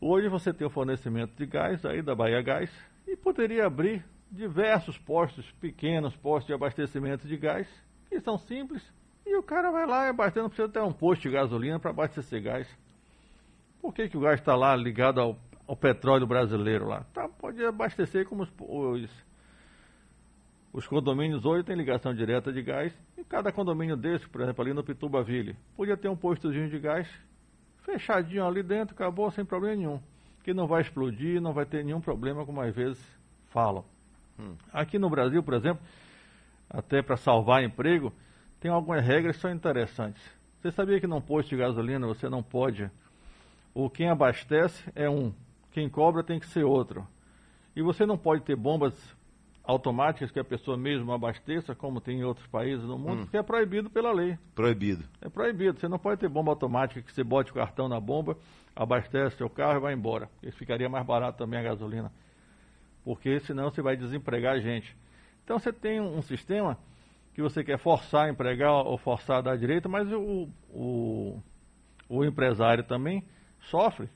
Hoje 0.00 0.28
você 0.28 0.54
tem 0.54 0.64
o 0.64 0.70
fornecimento 0.70 1.34
de 1.34 1.44
gás 1.44 1.84
aí 1.84 2.00
da 2.00 2.14
Bahia 2.14 2.40
Gás 2.40 2.70
e 3.04 3.16
poderia 3.16 3.66
abrir 3.66 4.04
diversos 4.30 4.96
postos, 4.96 5.50
pequenos 5.60 6.14
postos 6.16 6.46
de 6.46 6.52
abastecimento 6.52 7.26
de 7.26 7.36
gás, 7.36 7.66
que 8.08 8.20
são 8.20 8.38
simples, 8.38 8.92
e 9.26 9.36
o 9.36 9.42
cara 9.42 9.72
vai 9.72 9.86
lá 9.86 10.06
e 10.06 10.10
abastece, 10.10 10.42
não 10.42 10.48
precisa 10.48 10.68
ter 10.68 10.82
um 10.82 10.92
posto 10.92 11.22
de 11.22 11.30
gasolina 11.30 11.80
para 11.80 11.90
abastecer 11.90 12.40
gás. 12.40 12.83
Por 13.84 13.92
que, 13.92 14.08
que 14.08 14.16
o 14.16 14.20
gás 14.20 14.40
está 14.40 14.56
lá 14.56 14.74
ligado 14.74 15.20
ao, 15.20 15.36
ao, 15.68 15.76
petróleo 15.76 16.26
brasileiro 16.26 16.88
lá? 16.88 17.04
Tá, 17.12 17.28
pode 17.28 17.62
abastecer 17.62 18.26
como 18.26 18.44
os, 18.44 18.48
os, 18.58 19.10
os 20.72 20.86
condomínios 20.86 21.44
hoje 21.44 21.64
têm 21.64 21.76
ligação 21.76 22.14
direta 22.14 22.50
de 22.50 22.62
gás, 22.62 22.94
e 23.18 23.22
cada 23.22 23.52
condomínio 23.52 23.94
desse, 23.94 24.26
por 24.26 24.40
exemplo, 24.40 24.64
ali 24.64 24.72
no 24.72 24.82
Pitubaville, 24.82 25.54
podia 25.76 25.98
ter 25.98 26.08
um 26.08 26.16
postozinho 26.16 26.70
de 26.70 26.78
gás 26.78 27.06
fechadinho 27.82 28.46
ali 28.46 28.62
dentro, 28.62 28.94
acabou 28.94 29.30
sem 29.30 29.44
problema 29.44 29.76
nenhum. 29.76 30.00
Que 30.42 30.54
não 30.54 30.66
vai 30.66 30.80
explodir, 30.80 31.38
não 31.38 31.52
vai 31.52 31.66
ter 31.66 31.84
nenhum 31.84 32.00
problema, 32.00 32.46
como 32.46 32.62
às 32.62 32.74
vezes 32.74 32.98
falam. 33.50 33.84
Hum. 34.40 34.54
Aqui 34.72 34.98
no 34.98 35.10
Brasil, 35.10 35.42
por 35.42 35.52
exemplo, 35.52 35.84
até 36.70 37.02
para 37.02 37.18
salvar 37.18 37.62
emprego, 37.62 38.10
tem 38.60 38.70
algumas 38.70 39.04
regras 39.04 39.36
que 39.36 39.42
são 39.42 39.52
interessantes. 39.52 40.22
Você 40.62 40.72
sabia 40.72 40.98
que 40.98 41.06
num 41.06 41.20
posto 41.20 41.50
de 41.50 41.56
gasolina 41.56 42.06
você 42.06 42.30
não 42.30 42.42
pode. 42.42 42.90
Ou 43.74 43.90
quem 43.90 44.08
abastece 44.08 44.90
é 44.94 45.10
um, 45.10 45.32
quem 45.72 45.88
cobra 45.88 46.22
tem 46.22 46.38
que 46.38 46.46
ser 46.46 46.64
outro. 46.64 47.06
E 47.74 47.82
você 47.82 48.06
não 48.06 48.16
pode 48.16 48.42
ter 48.42 48.54
bombas 48.54 48.94
automáticas 49.64 50.30
que 50.30 50.38
a 50.38 50.44
pessoa 50.44 50.76
mesmo 50.76 51.10
abasteça, 51.10 51.74
como 51.74 52.00
tem 52.00 52.20
em 52.20 52.24
outros 52.24 52.46
países 52.46 52.86
do 52.86 52.98
mundo, 52.98 53.22
hum. 53.22 53.26
que 53.26 53.36
é 53.36 53.42
proibido 53.42 53.90
pela 53.90 54.12
lei. 54.12 54.38
Proibido. 54.54 55.04
É 55.20 55.28
proibido. 55.28 55.80
Você 55.80 55.88
não 55.88 55.98
pode 55.98 56.20
ter 56.20 56.28
bomba 56.28 56.52
automática 56.52 57.02
que 57.02 57.12
você 57.12 57.24
bote 57.24 57.50
o 57.50 57.54
cartão 57.54 57.88
na 57.88 57.98
bomba, 57.98 58.36
abastece 58.76 59.36
seu 59.36 59.48
carro 59.48 59.78
e 59.78 59.80
vai 59.80 59.94
embora. 59.94 60.28
Isso 60.42 60.56
ficaria 60.56 60.88
mais 60.88 61.04
barato 61.04 61.38
também 61.38 61.58
a 61.58 61.62
gasolina. 61.62 62.12
Porque 63.02 63.40
senão 63.40 63.70
você 63.70 63.82
vai 63.82 63.96
desempregar 63.96 64.54
a 64.54 64.60
gente. 64.60 64.96
Então 65.44 65.58
você 65.58 65.72
tem 65.72 66.00
um, 66.00 66.22
sistema 66.22 66.78
que 67.34 67.42
você 67.42 67.64
quer 67.64 67.78
forçar 67.78 68.26
a 68.26 68.30
empregar 68.30 68.72
ou 68.72 68.96
forçar 68.96 69.38
a 69.38 69.42
dar 69.42 69.58
direito, 69.58 69.88
mas 69.88 70.10
o, 70.12 70.48
o, 70.70 71.42
o 72.08 72.24
empresário 72.24 72.84
também 72.84 73.24
sofre 73.70 74.08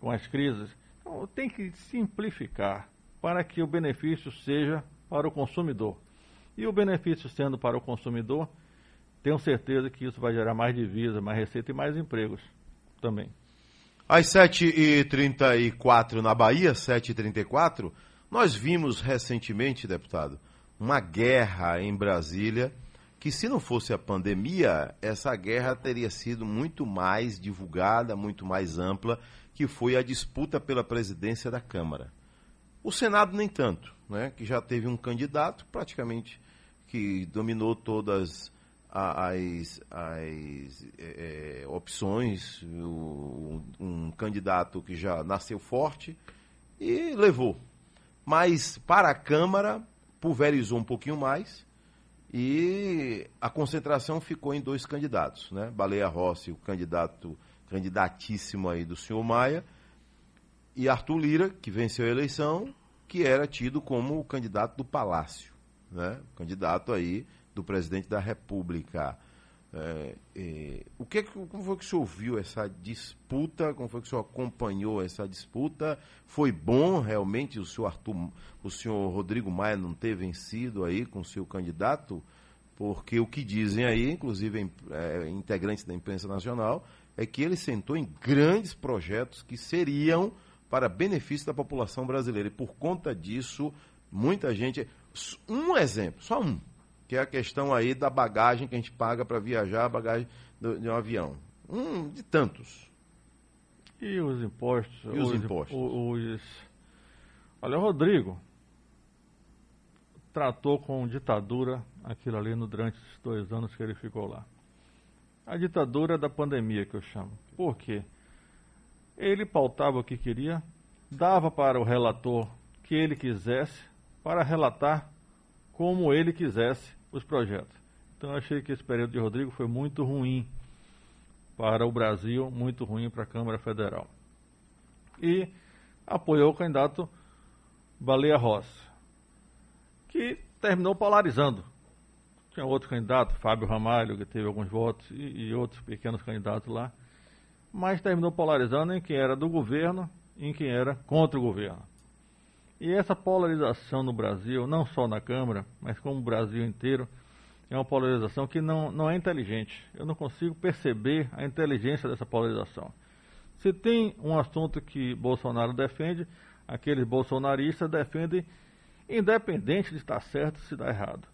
com 0.00 0.10
as 0.10 0.26
crises. 0.26 0.74
Então 1.00 1.26
tem 1.26 1.48
que 1.48 1.70
simplificar 1.72 2.88
para 3.20 3.42
que 3.42 3.62
o 3.62 3.66
benefício 3.66 4.30
seja 4.30 4.82
para 5.08 5.26
o 5.26 5.30
consumidor. 5.30 5.98
E 6.56 6.66
o 6.66 6.72
benefício 6.72 7.28
sendo 7.28 7.58
para 7.58 7.76
o 7.76 7.80
consumidor, 7.80 8.48
tenho 9.22 9.38
certeza 9.38 9.88
que 9.90 10.04
isso 10.04 10.20
vai 10.20 10.32
gerar 10.32 10.54
mais 10.54 10.74
divisa, 10.74 11.20
mais 11.20 11.38
receita 11.38 11.70
e 11.70 11.74
mais 11.74 11.96
empregos 11.96 12.40
também. 13.00 13.30
Às 14.08 14.26
7h34 14.26 16.20
na 16.20 16.34
Bahia, 16.34 16.72
7h34, 16.72 17.90
nós 18.30 18.54
vimos 18.54 19.00
recentemente, 19.00 19.86
deputado, 19.86 20.38
uma 20.78 21.00
guerra 21.00 21.80
em 21.80 21.96
Brasília, 21.96 22.72
que 23.24 23.32
se 23.32 23.48
não 23.48 23.58
fosse 23.58 23.90
a 23.90 23.96
pandemia, 23.96 24.94
essa 25.00 25.34
guerra 25.34 25.74
teria 25.74 26.10
sido 26.10 26.44
muito 26.44 26.84
mais 26.84 27.40
divulgada, 27.40 28.14
muito 28.14 28.44
mais 28.44 28.78
ampla, 28.78 29.18
que 29.54 29.66
foi 29.66 29.96
a 29.96 30.02
disputa 30.02 30.60
pela 30.60 30.84
presidência 30.84 31.50
da 31.50 31.58
Câmara. 31.58 32.12
O 32.82 32.92
Senado 32.92 33.34
nem 33.34 33.48
tanto, 33.48 33.96
né, 34.10 34.30
que 34.36 34.44
já 34.44 34.60
teve 34.60 34.86
um 34.86 34.94
candidato 34.94 35.64
praticamente 35.72 36.38
que 36.86 37.24
dominou 37.24 37.74
todas 37.74 38.52
as, 38.90 39.80
as 39.90 40.86
é, 40.98 41.62
é, 41.62 41.66
opções, 41.66 42.62
um 43.80 44.12
candidato 44.18 44.82
que 44.82 44.94
já 44.94 45.24
nasceu 45.24 45.58
forte 45.58 46.14
e 46.78 47.14
levou. 47.16 47.58
Mas 48.22 48.76
para 48.76 49.08
a 49.08 49.14
Câmara 49.14 49.82
pulverizou 50.20 50.78
um 50.78 50.84
pouquinho 50.84 51.16
mais 51.16 51.64
e 52.36 53.30
a 53.40 53.48
concentração 53.48 54.20
ficou 54.20 54.52
em 54.52 54.60
dois 54.60 54.84
candidatos, 54.84 55.52
né? 55.52 55.70
Baleia 55.70 56.08
Rossi, 56.08 56.50
o 56.50 56.56
candidato 56.56 57.38
candidatíssimo 57.68 58.68
aí 58.68 58.84
do 58.84 58.96
senhor 58.96 59.22
Maia, 59.22 59.64
e 60.74 60.88
Arthur 60.88 61.16
Lira, 61.16 61.48
que 61.48 61.70
venceu 61.70 62.04
a 62.04 62.08
eleição, 62.08 62.74
que 63.06 63.22
era 63.22 63.46
tido 63.46 63.80
como 63.80 64.18
o 64.18 64.24
candidato 64.24 64.76
do 64.76 64.84
Palácio, 64.84 65.54
né? 65.92 66.20
O 66.32 66.36
candidato 66.36 66.92
aí 66.92 67.24
do 67.54 67.62
presidente 67.62 68.08
da 68.08 68.18
República. 68.18 69.16
É, 69.76 70.14
é, 70.36 70.86
o 70.96 71.04
que, 71.04 71.24
como 71.24 71.64
foi 71.64 71.76
que 71.76 71.84
o 71.84 71.88
senhor 71.88 72.04
viu 72.04 72.38
essa 72.38 72.68
disputa? 72.68 73.74
Como 73.74 73.88
foi 73.88 74.00
que 74.00 74.06
o 74.06 74.10
senhor 74.10 74.20
acompanhou 74.20 75.02
essa 75.02 75.26
disputa? 75.26 75.98
Foi 76.26 76.52
bom 76.52 77.00
realmente 77.00 77.58
o 77.58 77.66
senhor 77.66 77.88
Arthur, 77.88 78.30
o 78.62 78.70
senhor 78.70 79.08
Rodrigo 79.08 79.50
Maia 79.50 79.76
não 79.76 79.92
ter 79.92 80.14
vencido 80.14 80.84
aí 80.84 81.04
com 81.04 81.20
o 81.20 81.24
seu 81.24 81.44
candidato? 81.44 82.22
Porque 82.76 83.18
o 83.18 83.26
que 83.26 83.42
dizem 83.42 83.84
aí, 83.84 84.10
inclusive 84.10 84.70
é, 84.90 85.28
integrantes 85.28 85.84
da 85.84 85.92
imprensa 85.92 86.28
nacional, 86.28 86.86
é 87.16 87.26
que 87.26 87.42
ele 87.42 87.56
sentou 87.56 87.96
em 87.96 88.08
grandes 88.20 88.74
projetos 88.74 89.42
que 89.42 89.56
seriam 89.56 90.32
para 90.70 90.88
benefício 90.88 91.46
da 91.46 91.54
população 91.54 92.06
brasileira. 92.06 92.48
E 92.48 92.52
por 92.52 92.74
conta 92.76 93.12
disso, 93.12 93.72
muita 94.10 94.54
gente. 94.54 94.88
Um 95.48 95.76
exemplo, 95.76 96.22
só 96.22 96.40
um, 96.40 96.60
que 97.06 97.16
é 97.16 97.20
a 97.20 97.26
questão 97.26 97.74
aí 97.74 97.94
da 97.94 98.08
bagagem 98.08 98.66
que 98.66 98.74
a 98.74 98.78
gente 98.78 98.92
paga 98.92 99.24
para 99.24 99.38
viajar, 99.38 99.84
a 99.84 99.88
bagagem 99.88 100.28
do, 100.60 100.78
de 100.78 100.88
um 100.88 100.94
avião. 100.94 101.36
Um 101.68 102.08
de 102.08 102.22
tantos. 102.22 102.90
E 104.00 104.20
os 104.20 104.42
impostos? 104.42 105.04
E 105.04 105.18
os 105.18 105.32
impostos? 105.32 105.76
Os, 105.76 106.40
Olha, 107.62 107.78
o 107.78 107.80
Rodrigo 107.80 108.38
tratou 110.32 110.78
com 110.78 111.06
ditadura 111.06 111.82
aquilo 112.02 112.36
ali 112.36 112.54
no, 112.54 112.66
durante 112.66 112.98
os 112.98 113.20
dois 113.22 113.50
anos 113.52 113.74
que 113.74 113.82
ele 113.82 113.94
ficou 113.94 114.26
lá. 114.26 114.44
A 115.46 115.56
ditadura 115.56 116.18
da 116.18 116.28
pandemia, 116.28 116.84
que 116.84 116.94
eu 116.94 117.00
chamo. 117.00 117.30
Por 117.56 117.76
quê? 117.76 118.02
Ele 119.16 119.46
pautava 119.46 119.98
o 119.98 120.04
que 120.04 120.18
queria, 120.18 120.62
dava 121.10 121.50
para 121.50 121.80
o 121.80 121.84
relator 121.84 122.50
que 122.82 122.94
ele 122.94 123.14
quisesse, 123.14 123.88
para 124.22 124.42
relatar 124.42 125.10
como 125.74 126.12
ele 126.12 126.32
quisesse 126.32 126.96
os 127.12 127.22
projetos. 127.24 127.76
Então 128.16 128.30
eu 128.30 128.36
achei 128.36 128.62
que 128.62 128.72
esse 128.72 128.82
período 128.82 129.10
de 129.10 129.18
Rodrigo 129.18 129.50
foi 129.50 129.66
muito 129.66 130.04
ruim 130.04 130.48
para 131.56 131.86
o 131.86 131.92
Brasil, 131.92 132.50
muito 132.50 132.84
ruim 132.84 133.10
para 133.10 133.24
a 133.24 133.26
Câmara 133.26 133.58
Federal. 133.58 134.08
E 135.20 135.48
apoiou 136.06 136.50
o 136.50 136.54
candidato 136.54 137.08
Baleia 138.00 138.36
Rossi, 138.36 138.88
que 140.08 140.38
terminou 140.60 140.94
polarizando. 140.94 141.64
Tinha 142.52 142.64
outro 142.66 142.88
candidato, 142.88 143.34
Fábio 143.40 143.66
Ramalho, 143.66 144.16
que 144.16 144.24
teve 144.24 144.46
alguns 144.46 144.68
votos, 144.68 145.10
e, 145.10 145.48
e 145.48 145.54
outros 145.54 145.80
pequenos 145.82 146.22
candidatos 146.22 146.72
lá, 146.72 146.92
mas 147.72 148.00
terminou 148.00 148.30
polarizando 148.30 148.92
em 148.92 149.00
quem 149.00 149.16
era 149.16 149.34
do 149.34 149.48
governo 149.48 150.08
e 150.36 150.46
em 150.46 150.52
quem 150.52 150.68
era 150.68 150.94
contra 150.94 151.38
o 151.38 151.42
governo. 151.42 151.82
E 152.84 152.92
essa 152.92 153.16
polarização 153.16 154.02
no 154.02 154.12
Brasil, 154.12 154.66
não 154.66 154.84
só 154.84 155.08
na 155.08 155.18
Câmara, 155.18 155.64
mas 155.80 155.98
como 155.98 156.20
o 156.20 156.22
Brasil 156.22 156.62
inteiro, 156.62 157.08
é 157.70 157.74
uma 157.74 157.84
polarização 157.84 158.46
que 158.46 158.60
não, 158.60 158.92
não 158.92 159.08
é 159.08 159.16
inteligente. 159.16 159.82
Eu 159.94 160.04
não 160.04 160.14
consigo 160.14 160.54
perceber 160.54 161.30
a 161.32 161.46
inteligência 161.46 162.06
dessa 162.10 162.26
polarização. 162.26 162.92
Se 163.56 163.72
tem 163.72 164.14
um 164.22 164.38
assunto 164.38 164.82
que 164.82 165.14
Bolsonaro 165.14 165.72
defende, 165.72 166.28
aqueles 166.68 167.06
bolsonaristas 167.06 167.90
defendem 167.90 168.44
independente 169.08 169.88
de 169.88 169.96
estar 169.96 170.20
certo 170.20 170.60
se 170.60 170.74
está 170.74 170.90
errado. 170.90 171.26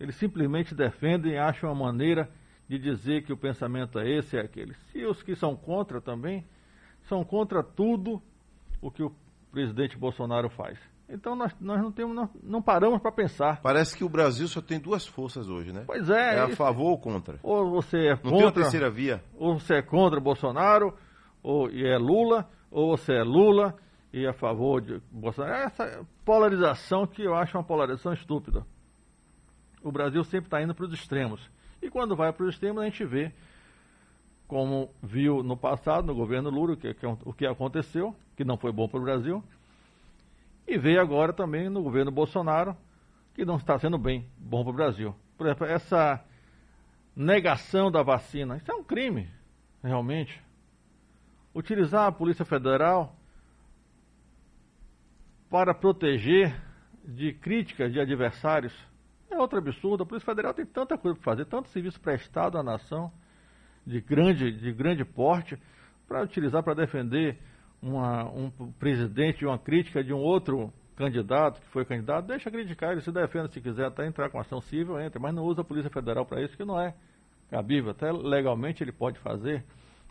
Eles 0.00 0.16
simplesmente 0.16 0.74
defendem 0.74 1.32
e 1.32 1.36
acham 1.36 1.70
uma 1.70 1.84
maneira 1.84 2.30
de 2.66 2.78
dizer 2.78 3.24
que 3.24 3.32
o 3.34 3.36
pensamento 3.36 3.98
é 3.98 4.08
esse 4.08 4.36
e 4.36 4.38
é 4.38 4.42
aquele. 4.42 4.72
Se 4.90 5.04
os 5.04 5.22
que 5.22 5.36
são 5.36 5.54
contra 5.54 6.00
também, 6.00 6.46
são 7.02 7.22
contra 7.24 7.62
tudo 7.62 8.22
o 8.80 8.90
que 8.90 9.02
o 9.02 9.12
presidente 9.50 9.96
Bolsonaro 9.96 10.48
faz. 10.50 10.78
Então 11.08 11.34
nós, 11.34 11.54
nós 11.58 11.80
não 11.80 11.90
temos, 11.90 12.14
nós 12.14 12.28
não 12.42 12.60
paramos 12.60 13.00
para 13.00 13.10
pensar. 13.10 13.60
Parece 13.62 13.96
que 13.96 14.04
o 14.04 14.08
Brasil 14.08 14.46
só 14.46 14.60
tem 14.60 14.78
duas 14.78 15.06
forças 15.06 15.48
hoje, 15.48 15.72
né? 15.72 15.84
Pois 15.86 16.10
é. 16.10 16.36
É 16.36 16.40
a 16.40 16.54
favor 16.54 16.90
ou 16.90 16.98
contra? 16.98 17.38
Ou 17.42 17.70
você 17.70 18.08
é 18.08 18.10
não 18.10 18.16
contra. 18.16 18.36
tem 18.36 18.44
uma 18.44 18.52
terceira 18.52 18.90
via. 18.90 19.22
Ou 19.34 19.58
você 19.58 19.76
é 19.76 19.82
contra 19.82 20.20
Bolsonaro, 20.20 20.94
ou 21.42 21.70
e 21.70 21.86
é 21.86 21.96
Lula, 21.96 22.46
ou 22.70 22.94
você 22.96 23.14
é 23.14 23.22
Lula 23.22 23.74
e 24.12 24.26
a 24.26 24.34
favor 24.34 24.82
de 24.82 25.00
Bolsonaro. 25.10 25.54
É 25.54 25.64
essa 25.64 26.06
polarização 26.26 27.06
que 27.06 27.22
eu 27.22 27.34
acho 27.34 27.56
uma 27.56 27.64
polarização 27.64 28.12
estúpida. 28.12 28.66
O 29.82 29.90
Brasil 29.90 30.22
sempre 30.24 30.48
está 30.48 30.62
indo 30.62 30.74
para 30.74 30.84
os 30.84 30.92
extremos. 30.92 31.40
E 31.80 31.88
quando 31.88 32.16
vai 32.16 32.32
para 32.32 32.44
os 32.44 32.54
extremos, 32.54 32.82
a 32.82 32.84
gente 32.84 33.04
vê, 33.06 33.32
como 34.48 34.88
viu 35.02 35.42
no 35.42 35.56
passado, 35.58 36.06
no 36.06 36.14
governo 36.14 36.48
Lula, 36.48 36.74
que, 36.74 36.94
que, 36.94 37.06
o 37.06 37.34
que 37.34 37.46
aconteceu, 37.46 38.16
que 38.34 38.44
não 38.44 38.56
foi 38.56 38.72
bom 38.72 38.88
para 38.88 38.98
o 38.98 39.02
Brasil, 39.02 39.44
e 40.66 40.78
vê 40.78 40.98
agora 40.98 41.34
também 41.34 41.68
no 41.68 41.82
governo 41.82 42.10
Bolsonaro, 42.10 42.74
que 43.34 43.44
não 43.44 43.56
está 43.56 43.78
sendo 43.78 43.98
bem 43.98 44.26
bom 44.38 44.64
para 44.64 44.70
o 44.70 44.74
Brasil. 44.74 45.14
Por 45.36 45.46
exemplo, 45.46 45.66
essa 45.66 46.24
negação 47.14 47.90
da 47.90 48.02
vacina, 48.02 48.56
isso 48.56 48.72
é 48.72 48.74
um 48.74 48.82
crime, 48.82 49.30
realmente. 49.84 50.42
Utilizar 51.54 52.06
a 52.06 52.12
Polícia 52.12 52.44
Federal 52.44 53.14
para 55.50 55.74
proteger 55.74 56.58
de 57.04 57.34
críticas 57.34 57.92
de 57.92 58.00
adversários 58.00 58.74
é 59.30 59.36
outro 59.38 59.58
absurdo. 59.58 60.04
A 60.04 60.06
Polícia 60.06 60.26
Federal 60.26 60.54
tem 60.54 60.64
tanta 60.64 60.96
coisa 60.96 61.16
para 61.16 61.24
fazer, 61.24 61.44
tanto 61.44 61.68
serviço 61.68 62.00
prestado 62.00 62.56
à 62.56 62.62
nação 62.62 63.12
de 63.88 64.02
grande, 64.02 64.52
de 64.52 64.70
grande 64.70 65.02
porte, 65.02 65.58
para 66.06 66.22
utilizar 66.22 66.62
para 66.62 66.74
defender 66.74 67.38
uma, 67.82 68.24
um 68.30 68.50
presidente 68.78 69.38
de 69.38 69.46
uma 69.46 69.58
crítica 69.58 70.04
de 70.04 70.12
um 70.12 70.18
outro 70.18 70.70
candidato 70.94 71.60
que 71.60 71.68
foi 71.68 71.84
candidato, 71.84 72.26
deixa 72.26 72.50
criticar, 72.50 72.92
ele 72.92 73.00
se 73.00 73.10
defenda 73.10 73.48
se 73.48 73.60
quiser 73.60 73.86
até 73.86 74.06
entrar 74.06 74.28
com 74.30 74.38
ação 74.38 74.60
civil, 74.60 75.00
entra, 75.00 75.18
mas 75.18 75.34
não 75.34 75.44
usa 75.44 75.62
a 75.62 75.64
Polícia 75.64 75.90
Federal 75.90 76.26
para 76.26 76.42
isso, 76.42 76.56
que 76.56 76.64
não 76.64 76.78
é 76.78 76.94
cabível. 77.50 77.92
Até 77.92 78.12
legalmente 78.12 78.82
ele 78.82 78.92
pode 78.92 79.18
fazer, 79.20 79.64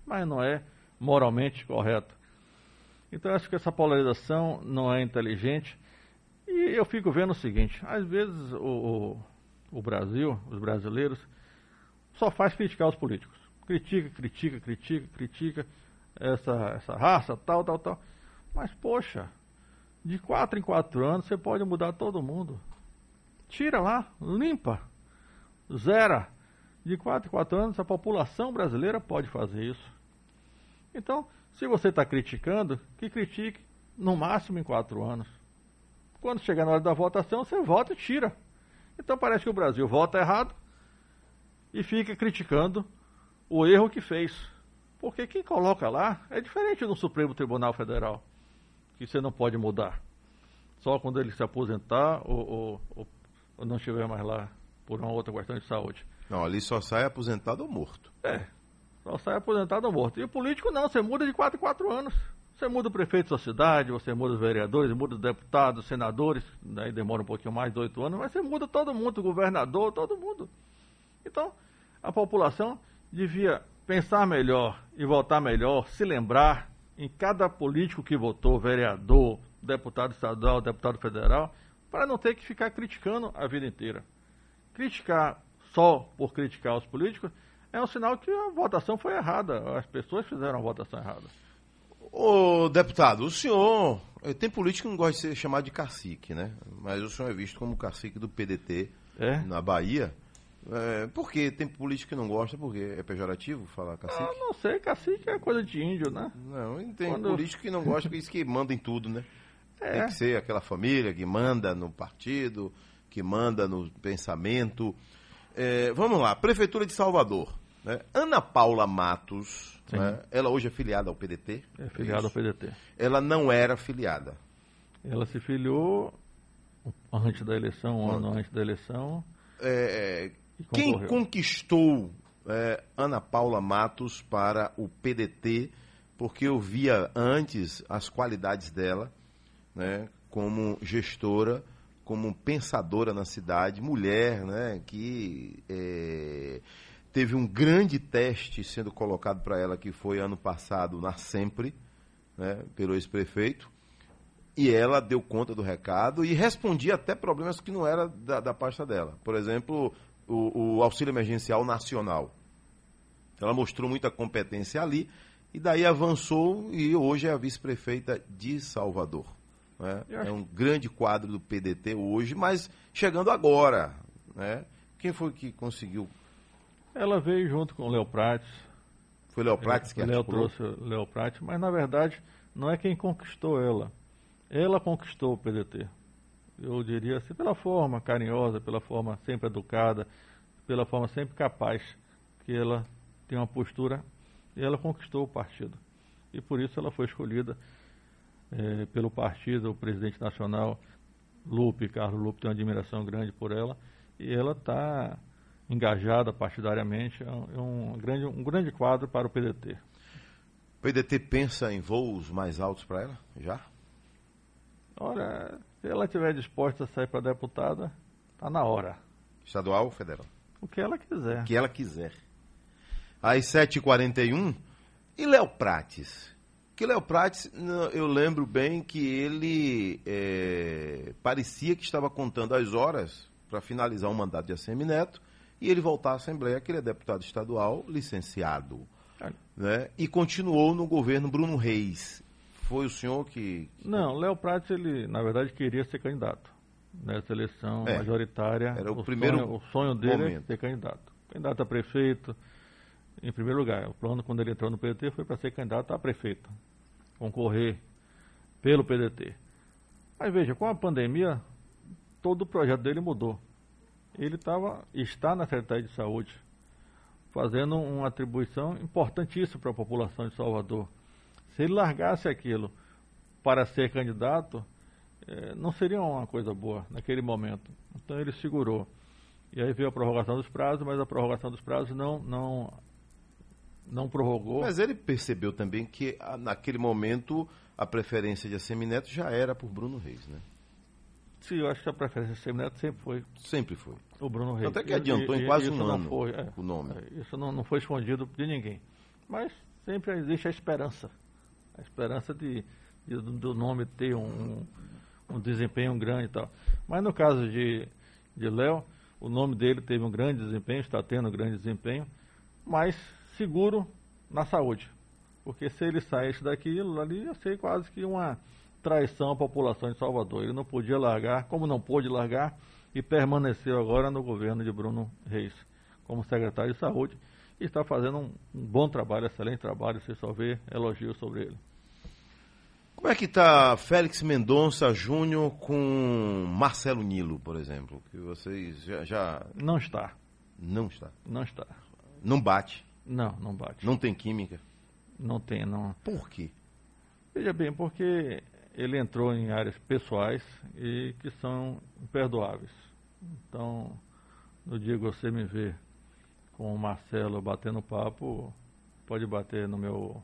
mas 0.06 0.28
não 0.28 0.42
é 0.42 0.63
moralmente 1.00 1.66
correto. 1.66 2.16
Então 3.12 3.32
acho 3.34 3.48
que 3.50 3.56
essa 3.56 3.72
polarização 3.72 4.62
não 4.63 4.92
é 4.92 5.02
inteligente. 5.02 5.78
E 6.48 6.76
eu 6.76 6.86
fico 6.86 7.12
vendo 7.12 7.32
o 7.32 7.36
seguinte, 7.36 7.80
às 7.86 8.08
vezes 8.08 8.54
o, 8.54 9.18
o, 9.72 9.78
o 9.78 9.82
Brasil, 9.82 10.40
os 10.50 10.58
brasileiros, 10.58 11.20
só 12.13 12.32
faz 12.32 12.56
criticar 12.56 12.88
os 12.88 12.96
políticos. 12.96 13.37
Critica, 13.68 14.10
critica, 14.10 14.60
critica, 14.62 15.08
critica 15.14 15.68
essa, 16.20 16.54
essa 16.76 16.96
raça, 16.96 17.38
tal, 17.38 17.64
tal, 17.64 17.78
tal. 17.78 18.02
Mas, 18.56 18.74
poxa, 18.76 19.30
de 20.04 20.18
quatro 20.18 20.58
em 20.58 20.62
quatro 20.62 21.06
anos 21.06 21.26
você 21.26 21.38
pode 21.38 21.64
mudar 21.66 21.92
todo 21.94 22.24
mundo. 22.24 22.60
Tira 23.50 23.80
lá, 23.80 24.10
limpa, 24.22 24.82
zera. 25.72 26.30
De 26.84 26.96
quatro 26.96 27.28
em 27.28 27.30
quatro 27.30 27.58
anos 27.58 27.78
a 27.78 27.84
população 27.84 28.54
brasileira 28.54 29.02
pode 29.02 29.28
fazer 29.28 29.62
isso. 29.62 29.92
Então, 30.96 31.28
se 31.52 31.68
você 31.68 31.90
está 31.90 32.06
criticando, 32.06 32.80
que 32.98 33.10
critique 33.10 33.60
no 33.98 34.16
máximo 34.16 34.60
em 34.60 34.64
quatro 34.64 35.04
anos. 35.04 35.28
Quando 36.22 36.40
chegar 36.40 36.66
na 36.66 36.72
hora 36.72 36.82
da 36.82 36.94
votação, 36.94 37.44
você 37.44 37.62
vota 37.62 37.92
e 37.92 37.96
tira. 37.98 38.34
Então 38.98 39.18
parece 39.18 39.44
que 39.44 39.50
o 39.50 39.54
Brasil 39.54 39.86
vota 39.88 40.18
errado 40.18 40.56
e 41.74 41.84
fica 41.84 42.16
criticando 42.16 42.86
o 43.50 43.66
erro 43.66 43.90
que 43.90 44.02
fez. 44.02 44.34
Porque 45.00 45.28
quem 45.28 45.44
coloca 45.44 45.90
lá 45.90 46.26
é 46.30 46.42
diferente 46.42 46.86
do 46.86 46.96
Supremo 46.96 47.34
Tribunal 47.36 47.74
Federal, 47.74 48.24
que 48.98 49.06
você 49.06 49.22
não 49.22 49.32
pode 49.32 49.58
mudar. 49.58 50.02
Só 50.80 51.00
quando 51.00 51.20
ele 51.20 51.32
se 51.32 51.44
aposentar 51.44 52.22
ou, 52.26 52.50
ou, 52.50 52.82
ou, 52.96 53.08
ou 53.58 53.66
não 53.66 53.78
estiver 53.78 54.08
mais 54.08 54.24
lá 54.24 54.50
por 54.86 55.00
uma 55.00 55.12
outra 55.12 55.34
questão 55.34 55.58
de 55.58 55.66
saúde. 55.66 56.06
Não, 56.30 56.44
ali 56.44 56.60
só 56.60 56.82
sai 56.82 57.04
aposentado 57.04 57.64
ou 57.64 57.70
morto. 57.70 58.12
É, 58.24 58.46
só 59.04 59.18
sai 59.18 59.36
aposentado 59.36 59.88
ou 59.88 59.94
morto. 59.94 60.20
E 60.20 60.24
o 60.24 60.28
político 60.28 60.72
não, 60.72 60.90
você 60.90 61.02
muda 61.02 61.26
de 61.26 61.34
4 61.34 61.58
em 61.58 61.60
4 61.60 61.92
anos. 61.92 62.14
Você 62.56 62.68
muda 62.68 62.90
o 62.90 62.92
prefeito 62.92 63.30
da 63.30 63.38
sua 63.38 63.54
cidade, 63.54 63.92
você 63.92 64.16
muda 64.16 64.34
os 64.34 64.40
vereadores, 64.40 64.92
muda 64.92 65.14
os 65.14 65.22
deputados, 65.22 65.82
os 65.84 65.88
senadores, 65.88 66.44
daí 66.60 66.92
demora 66.92 67.22
um 67.22 67.26
pouquinho 67.26 67.54
mais 67.54 67.72
de 67.72 67.78
8 67.78 68.04
anos, 68.04 68.20
mas 68.20 68.32
você 68.32 68.42
muda 68.42 68.68
todo 68.68 68.96
mundo, 68.96 69.20
o 69.20 69.24
governador, 69.24 69.92
todo 69.92 70.18
mundo. 70.18 70.50
Então, 71.24 71.52
a 72.02 72.12
população 72.12 72.80
devia 73.12 73.62
pensar 73.86 74.26
melhor 74.28 74.82
e 74.98 75.06
votar 75.06 75.41
melhor, 75.41 75.88
se 75.89 76.04
lembrar 76.04 76.70
em 76.98 77.08
cada 77.08 77.48
político 77.48 78.04
que 78.04 78.17
votou, 78.17 78.60
vereador, 78.60 79.39
deputado 79.62 80.12
estadual, 80.12 80.60
deputado 80.62 80.98
federal, 81.00 81.54
para 81.91 82.06
não 82.06 82.17
ter 82.17 82.36
que 82.36 82.46
ficar 82.46 82.70
criticando 82.72 83.32
a 83.36 83.48
vida 83.48 83.65
inteira. 83.65 84.04
Criticar 84.74 85.41
só 85.74 86.00
por 86.17 86.34
criticar 86.34 86.76
os 86.78 86.86
políticos 86.86 87.32
é 87.72 87.82
um 87.82 87.88
sinal 87.88 88.17
que 88.17 88.32
a 88.32 88.50
votação 88.50 88.98
foi 88.98 89.15
errada. 89.15 89.78
As 89.78 89.86
pessoas 89.86 90.26
fizeram 90.28 90.60
a 90.60 90.62
votação 90.62 91.00
errada. 91.00 91.24
Ô, 92.12 92.70
deputado, 92.70 93.24
o 93.26 93.32
senhor. 93.32 94.00
eh, 94.24 94.34
Tem 94.34 94.50
político 94.50 94.88
que 94.88 94.91
não 94.91 94.98
gosta 94.98 95.13
de 95.13 95.20
ser 95.20 95.36
chamado 95.36 95.65
de 95.65 95.72
cacique, 95.72 96.34
né? 96.34 96.52
Mas 96.82 97.02
o 97.04 97.10
senhor 97.10 97.30
é 97.30 97.34
visto 97.34 97.60
como 97.60 97.76
cacique 97.78 98.17
do 98.17 98.28
PDT 98.30 98.89
É? 99.20 99.38
na 99.41 99.62
Bahia. 99.62 100.13
É, 100.70 101.08
por 101.08 101.32
quê? 101.32 101.50
Tem 101.50 101.66
político 101.68 102.10
que 102.10 102.16
não 102.16 102.28
gosta, 102.28 102.58
porque 102.58 102.96
é 102.98 103.04
pejorativo 103.04 103.66
falar 103.68 103.98
cacique? 103.98 104.22
Eu 104.22 104.38
não 104.38 104.54
sei, 104.54 104.80
cacique 104.80 105.30
é 105.30 105.40
coisa 105.40 105.64
de 105.64 105.82
índio, 105.82 106.12
né? 106.12 106.30
Não, 106.36 106.94
tem 106.94 107.10
Quando- 107.12 107.30
político 107.30 107.62
que 107.62 107.72
não 107.72 107.84
gosta, 107.84 108.10
que 108.10 108.18
diz 108.18 108.28
que 108.28 108.44
manda 108.44 108.74
em 108.74 108.78
tudo, 108.78 109.08
né? 109.10 109.24
É. 109.80 109.92
Tem 109.92 110.06
que 110.08 110.14
ser 110.14 110.36
aquela 110.36 110.60
família 110.60 111.14
que 111.14 111.24
manda 111.24 111.76
no 111.76 111.92
partido, 111.92 112.74
que 113.12 113.22
manda 113.22 113.68
no 113.68 113.92
pensamento. 114.02 114.94
É, 115.56 115.94
vamos 115.94 116.20
lá, 116.20 116.36
Prefeitura 116.36 116.84
de 116.84 116.94
Salvador. 116.94 117.54
né? 117.84 118.00
Ana 118.12 118.42
Paula 118.42 118.88
Matos, 118.88 119.80
né? 119.92 120.20
ela 120.32 120.50
hoje 120.50 120.66
é 120.66 120.72
filiada 120.72 121.12
ao 121.12 121.16
PDT. 121.16 121.64
É 121.78 121.90
filiado 121.90 122.22
ao 122.22 122.26
isso? 122.26 122.34
PDT. 122.34 122.74
Ela 122.98 123.22
não 123.22 123.52
era 123.52 123.78
filiada. 123.78 124.34
Ela 125.06 125.28
se 125.28 125.40
filiou 125.40 126.12
antes 127.14 127.44
da 127.46 127.56
eleição, 127.56 128.00
um 128.00 128.12
ano 128.12 128.34
antes 128.34 128.52
da 128.52 128.62
eleição. 128.62 129.24
É, 129.62 130.26
E 130.26 130.32
quem 130.74 131.06
conquistou 131.06 132.12
é, 132.48 132.84
Ana 132.96 133.22
Paula 133.22 133.62
Matos 133.62 134.22
para 134.22 134.74
o 134.78 134.88
PDT? 134.88 135.72
Porque 136.17 136.48
eu 136.48 136.60
via 136.60 137.12
antes 137.15 137.84
as 137.88 138.10
qualidades 138.10 138.72
dela, 138.72 139.13
né, 139.76 140.10
como 140.30 140.78
gestora, 140.82 141.63
como 142.04 142.34
pensadora 142.34 143.13
na 143.13 143.26
cidade, 143.26 143.82
mulher, 143.82 144.43
né, 144.46 144.82
que 144.86 145.63
é, 145.70 146.62
teve 147.13 147.36
um 147.36 147.46
grande 147.46 148.00
teste 148.00 148.63
sendo 148.63 148.91
colocado 148.91 149.41
para 149.43 149.60
ela, 149.60 149.78
que 149.78 149.91
foi 149.91 150.20
ano 150.20 150.38
passado 150.38 151.00
na 151.00 151.17
Sempre, 151.17 151.76
né, 152.38 152.63
pelo 152.76 152.96
ex-prefeito. 152.96 153.70
E 154.56 154.74
ela 154.74 155.00
deu 155.00 155.22
conta 155.22 155.54
do 155.54 155.62
recado 155.62 156.26
e 156.26 156.34
respondia 156.34 156.96
até 156.96 157.13
problemas 157.13 157.60
que 157.60 157.72
não 157.72 157.86
era 157.86 158.08
da, 158.08 158.39
da 158.39 158.54
pasta 158.56 158.88
dela. 158.88 159.20
Por 159.24 159.36
exemplo, 159.36 159.93
o, 160.28 160.78
o 160.78 160.84
auxílio 160.84 161.12
emergencial 161.12 161.63
nacional. 161.63 162.36
Ela 163.40 163.54
mostrou 163.54 163.90
muita 163.90 164.10
competência 164.12 164.82
ali 164.82 165.10
e 165.54 165.60
daí 165.60 165.86
avançou 165.86 166.70
e 166.72 166.96
hoje 166.96 167.28
é 167.28 167.32
a 167.32 167.38
vice-prefeita 167.38 168.24
de 168.30 168.60
Salvador. 168.60 169.26
Né? 169.80 170.04
É 170.10 170.32
um 170.32 170.44
grande 170.44 170.90
quadro 170.90 171.32
do 171.32 171.40
PDT 171.40 171.96
hoje, 171.96 172.36
mas 172.36 172.70
chegando 172.92 173.30
agora. 173.30 173.96
Né? 174.36 174.66
Quem 175.00 175.13
foi 175.13 175.32
que 175.32 175.52
conseguiu? 175.52 176.10
Ela 176.94 177.20
veio 177.20 177.48
junto 177.48 177.76
com 177.76 177.84
o 177.84 177.90
Léo 177.90 178.06
Prates. 178.06 178.50
Foi 179.30 179.44
Léo 179.44 179.58
Prates 179.58 179.94
que 179.94 180.04
Léo 180.04 180.24
trouxe 180.24 180.63
o 180.63 180.84
Léo 180.84 181.06
Prates, 181.06 181.40
mas 181.42 181.60
na 181.60 181.70
verdade 181.70 182.22
não 182.56 182.72
é 182.72 182.78
quem 182.78 182.96
conquistou 182.96 183.62
ela. 183.62 183.92
Ela 184.50 184.80
conquistou 184.80 185.34
o 185.34 185.38
PDT. 185.38 185.88
Eu 186.60 186.84
diria 186.84 187.17
assim, 187.17 187.34
pela 187.34 187.54
forma 187.54 188.02
carinhosa, 188.02 188.60
pela 188.60 188.82
forma 188.82 189.17
sempre 189.26 189.48
educada, 189.48 190.08
pela 190.65 190.86
forma 190.86 191.08
sempre 191.10 191.36
capaz 191.36 191.82
que 192.46 192.56
ela 192.56 192.86
tem 193.28 193.38
uma 193.38 193.48
postura 193.48 194.04
e 194.56 194.63
ela 194.63 194.78
conquistou 194.78 195.24
o 195.24 195.28
partido. 195.28 195.78
E 196.34 196.41
por 196.41 196.60
isso 196.60 196.80
ela 196.80 196.91
foi 196.91 197.06
escolhida 197.06 197.58
é, 198.52 198.86
pelo 198.88 199.12
partido, 199.12 199.72
o 199.72 199.76
presidente 199.76 200.20
nacional, 200.20 200.80
Lupe, 201.46 201.88
Carlos 201.89 202.22
Lupe, 202.22 202.41
tem 202.41 202.50
uma 202.50 202.54
admiração 202.54 203.06
grande 203.06 203.32
por 203.32 203.52
ela, 203.52 203.78
e 204.20 204.34
ela 204.34 204.52
está 204.52 205.17
engajada 205.70 206.34
partidariamente, 206.34 207.24
é 207.24 207.32
um, 207.32 207.48
é 207.54 207.60
um, 207.60 207.98
grande, 207.98 208.26
um 208.26 208.43
grande 208.43 208.72
quadro 208.72 209.08
para 209.08 209.28
o 209.28 209.30
PDT. 209.30 209.78
O 210.78 210.82
PDT 210.82 211.20
pensa 211.20 211.74
em 211.74 211.80
voos 211.80 212.30
mais 212.30 212.60
altos 212.60 212.84
para 212.84 213.02
ela, 213.04 213.20
já? 213.38 213.60
Olha, 215.00 215.60
se 215.88 215.91
ela 215.91 216.06
estiver 216.06 216.34
disposta 216.34 216.84
a 216.84 216.88
sair 216.88 217.08
para 217.08 217.21
deputada, 217.21 217.91
está 218.34 218.50
na 218.50 218.63
hora. 218.63 218.97
Estadual 219.45 219.86
ou 219.86 219.91
federal? 219.91 220.26
O 220.60 220.67
que 220.67 220.82
ela 220.82 220.97
quiser. 220.97 221.41
O 221.41 221.45
que 221.45 221.56
ela 221.56 221.69
quiser 221.69 222.12
às 223.21 223.45
7h41. 223.45 224.56
E 225.17 225.26
Léo 225.26 225.47
Prates? 225.47 226.36
Que 226.76 226.86
Léo 226.86 227.02
Prates, 227.02 227.50
eu 227.93 228.06
lembro 228.06 228.45
bem 228.45 228.84
que 228.84 229.00
ele 229.00 230.00
é, 230.06 231.13
parecia 231.23 231.76
que 231.76 231.84
estava 231.84 232.10
contando 232.10 232.54
as 232.54 232.73
horas 232.73 233.28
para 233.50 233.60
finalizar 233.62 234.12
o 234.12 234.13
mandato 234.13 234.45
de 234.45 234.54
ACM 234.54 234.86
Neto 234.86 235.19
e 235.60 235.71
ele 235.71 235.82
voltar 235.82 236.12
à 236.12 236.15
Assembleia, 236.15 236.60
que 236.60 236.69
ele 236.69 236.78
é 236.78 236.82
deputado 236.82 237.23
estadual 237.23 237.84
licenciado. 237.88 238.88
Né? 239.56 239.89
E 239.97 240.08
continuou 240.08 240.76
no 240.76 240.86
governo 240.86 241.32
Bruno 241.32 241.56
Reis. 241.56 242.21
Foi 242.68 242.86
o 242.86 242.90
senhor 242.90 243.26
que. 243.26 243.70
Não, 243.84 244.14
Léo 244.14 244.36
Prates, 244.36 244.70
ele, 244.72 245.08
na 245.08 245.22
verdade, 245.22 245.54
queria 245.54 245.84
ser 245.86 246.00
candidato. 246.00 246.50
Nessa 246.94 247.32
eleição 247.32 247.88
é, 247.88 247.98
majoritária. 247.98 248.76
Era 248.78 248.92
o, 248.92 249.00
o 249.00 249.04
primeiro. 249.04 249.38
Sonho, 249.38 249.56
o 249.56 249.60
sonho 249.72 249.96
dele 249.96 250.18
momento. 250.18 250.44
é 250.44 250.48
ser 250.48 250.58
candidato. 250.58 251.14
Candidato 251.30 251.62
a 251.62 251.66
prefeito 251.66 252.36
em 253.22 253.32
primeiro 253.32 253.60
lugar, 253.60 253.88
o 253.90 253.94
plano, 253.94 254.24
quando 254.24 254.42
ele 254.42 254.52
entrou 254.52 254.70
no 254.70 254.78
PDT, 254.78 255.12
foi 255.12 255.26
para 255.26 255.38
ser 255.38 255.52
candidato 255.52 255.92
a 255.92 255.98
prefeito, 255.98 256.50
concorrer 257.18 257.80
pelo 258.62 258.84
PDT. 258.84 259.34
Mas 260.20 260.34
veja, 260.34 260.54
com 260.54 260.68
a 260.68 260.76
pandemia, 260.76 261.42
todo 262.22 262.44
o 262.44 262.46
projeto 262.46 262.82
dele 262.82 263.00
mudou. 263.00 263.40
Ele 264.18 264.36
estava, 264.36 264.86
está 264.94 265.36
na 265.36 265.46
Secretaria 265.46 265.84
de 265.84 265.94
Saúde, 265.94 266.34
fazendo 267.32 267.76
uma 267.78 268.08
atribuição 268.08 268.78
importantíssima 268.78 269.60
para 269.60 269.72
a 269.72 269.76
população 269.76 270.28
de 270.28 270.36
Salvador. 270.36 270.88
Se 271.58 271.63
ele 271.63 271.74
largasse 271.74 272.30
aquilo 272.30 272.72
para 273.43 273.65
ser 273.65 273.91
candidato, 273.91 274.63
eh, 275.28 275.56
não 275.56 275.72
seria 275.72 276.00
uma 276.00 276.28
coisa 276.28 276.54
boa 276.54 276.86
naquele 276.89 277.22
momento. 277.22 277.72
Então 277.96 278.20
ele 278.20 278.32
segurou. 278.34 278.88
E 279.52 279.60
aí 279.60 279.74
veio 279.74 279.89
a 279.89 279.91
prorrogação 279.91 280.36
dos 280.36 280.48
prazos, 280.48 280.86
mas 280.86 281.00
a 281.00 281.06
prorrogação 281.06 281.50
dos 281.50 281.60
prazos 281.60 281.98
não, 281.98 282.20
não 282.20 282.72
não 283.88 284.08
prorrogou. 284.08 284.62
Mas 284.62 284.78
ele 284.78 284.93
percebeu 284.93 285.52
também 285.52 285.84
que 285.84 286.15
naquele 286.38 286.78
momento 286.78 287.50
a 287.76 287.88
preferência 287.88 288.48
de 288.48 288.56
Assemineto 288.56 289.10
já 289.10 289.32
era 289.32 289.56
por 289.56 289.67
Bruno 289.70 289.98
Reis, 289.98 290.28
né? 290.28 290.39
Sim, 291.39 291.58
eu 291.60 291.67
acho 291.70 291.82
que 291.82 291.89
a 291.89 291.93
preferência 291.93 292.36
de 292.36 292.39
Assemineto 292.39 292.78
sempre 292.78 293.02
foi. 293.02 293.26
Sempre 293.39 293.76
foi. 293.76 293.96
O 294.20 294.30
Bruno 294.30 294.54
Reis. 294.54 294.70
Até 294.70 294.84
que 294.84 294.93
adiantou 294.93 295.36
e, 295.36 295.41
em 295.41 295.46
quase 295.48 295.72
um 295.72 295.82
ano 295.82 296.08
foi, 296.08 296.32
é, 296.32 296.52
o 296.56 296.62
nome. 296.62 296.91
É, 296.91 297.20
isso 297.20 297.36
não, 297.36 297.52
não 297.52 297.63
foi 297.63 297.80
escondido 297.80 298.30
de 298.38 298.46
ninguém. 298.46 298.80
Mas 299.28 299.52
sempre 299.86 300.20
existe 300.20 300.48
a 300.48 300.52
esperança. 300.52 301.10
A 301.78 301.82
esperança 301.82 302.34
de, 302.34 302.63
de 303.06 303.22
do 303.22 303.54
nome 303.54 303.86
ter 303.86 304.16
um, 304.16 304.66
um 305.30 305.40
desempenho 305.40 305.98
grande 305.98 306.26
e 306.26 306.30
tal. 306.30 306.50
Mas 306.88 307.04
no 307.04 307.13
caso 307.13 307.50
de, 307.50 307.88
de 308.36 308.50
Léo, 308.50 308.84
o 309.20 309.30
nome 309.30 309.56
dele 309.56 309.82
teve 309.82 310.04
um 310.04 310.12
grande 310.12 310.44
desempenho, 310.44 310.82
está 310.82 311.02
tendo 311.02 311.28
um 311.28 311.32
grande 311.32 311.58
desempenho, 311.58 312.06
mas 312.66 312.96
seguro 313.36 313.88
na 314.30 314.46
saúde. 314.46 314.90
Porque 315.44 315.70
se 315.70 315.86
ele 315.86 316.02
saísse 316.02 316.44
daquilo 316.44 317.00
ali, 317.00 317.24
ia 317.24 317.34
ser 317.36 317.58
quase 317.58 317.90
que 317.92 318.04
uma 318.04 318.38
traição 318.82 319.32
à 319.32 319.36
população 319.36 319.92
de 319.92 319.98
Salvador. 319.98 320.44
Ele 320.44 320.54
não 320.54 320.66
podia 320.66 320.98
largar, 320.98 321.46
como 321.46 321.66
não 321.66 321.80
pôde 321.80 322.08
largar, 322.08 322.58
e 322.94 323.02
permaneceu 323.02 323.80
agora 323.80 324.10
no 324.10 324.24
governo 324.24 324.63
de 324.63 324.72
Bruno 324.72 325.10
Reis, 325.26 325.54
como 326.06 326.24
secretário 326.24 326.74
de 326.74 326.80
saúde, 326.80 327.18
e 327.60 327.65
está 327.65 327.84
fazendo 327.84 328.17
um, 328.17 328.34
um 328.54 328.65
bom 328.65 328.88
trabalho, 328.88 329.28
excelente 329.28 329.60
trabalho, 329.60 330.02
se 330.02 330.15
só 330.15 330.32
vê 330.32 330.60
elogios 330.72 331.17
sobre 331.17 331.41
ele. 331.43 331.58
Como 332.96 333.10
é 333.10 333.15
que 333.15 333.26
está 333.26 333.78
Félix 333.78 334.24
Mendonça 334.24 334.91
Júnior 334.91 335.52
com 335.60 336.46
Marcelo 336.48 337.04
Nilo, 337.04 337.39
por 337.39 337.56
exemplo? 337.56 338.02
Que 338.10 338.17
vocês 338.17 338.84
já, 338.84 339.06
já. 339.06 339.46
Não 339.54 339.78
está. 339.78 340.13
Não 340.58 340.88
está. 340.88 341.12
Não 341.24 341.43
está. 341.43 341.67
Não 342.24 342.41
bate. 342.41 342.84
Não, 343.06 343.38
não 343.39 343.56
bate. 343.56 343.86
Não 343.86 343.96
tem 343.96 344.15
química? 344.15 344.60
Não 345.20 345.39
tem, 345.39 345.63
não. 345.63 345.93
Por 346.04 346.28
quê? 346.28 346.52
Veja 347.36 347.54
bem, 347.54 347.72
porque 347.72 348.41
ele 348.74 348.98
entrou 349.00 349.32
em 349.34 349.52
áreas 349.52 349.78
pessoais 349.88 350.43
e 350.76 351.13
que 351.20 351.30
são 351.39 351.80
imperdoáveis. 352.02 352.72
Então, 353.22 353.96
no 354.65 354.80
dia 354.80 354.98
que 354.98 355.04
você 355.04 355.30
me 355.30 355.46
vê 355.46 355.74
com 356.58 356.74
o 356.74 356.78
Marcelo 356.78 357.41
batendo 357.41 357.82
papo, 357.82 358.54
pode 359.06 359.26
bater 359.26 359.67
no 359.67 359.78
meu 359.78 360.22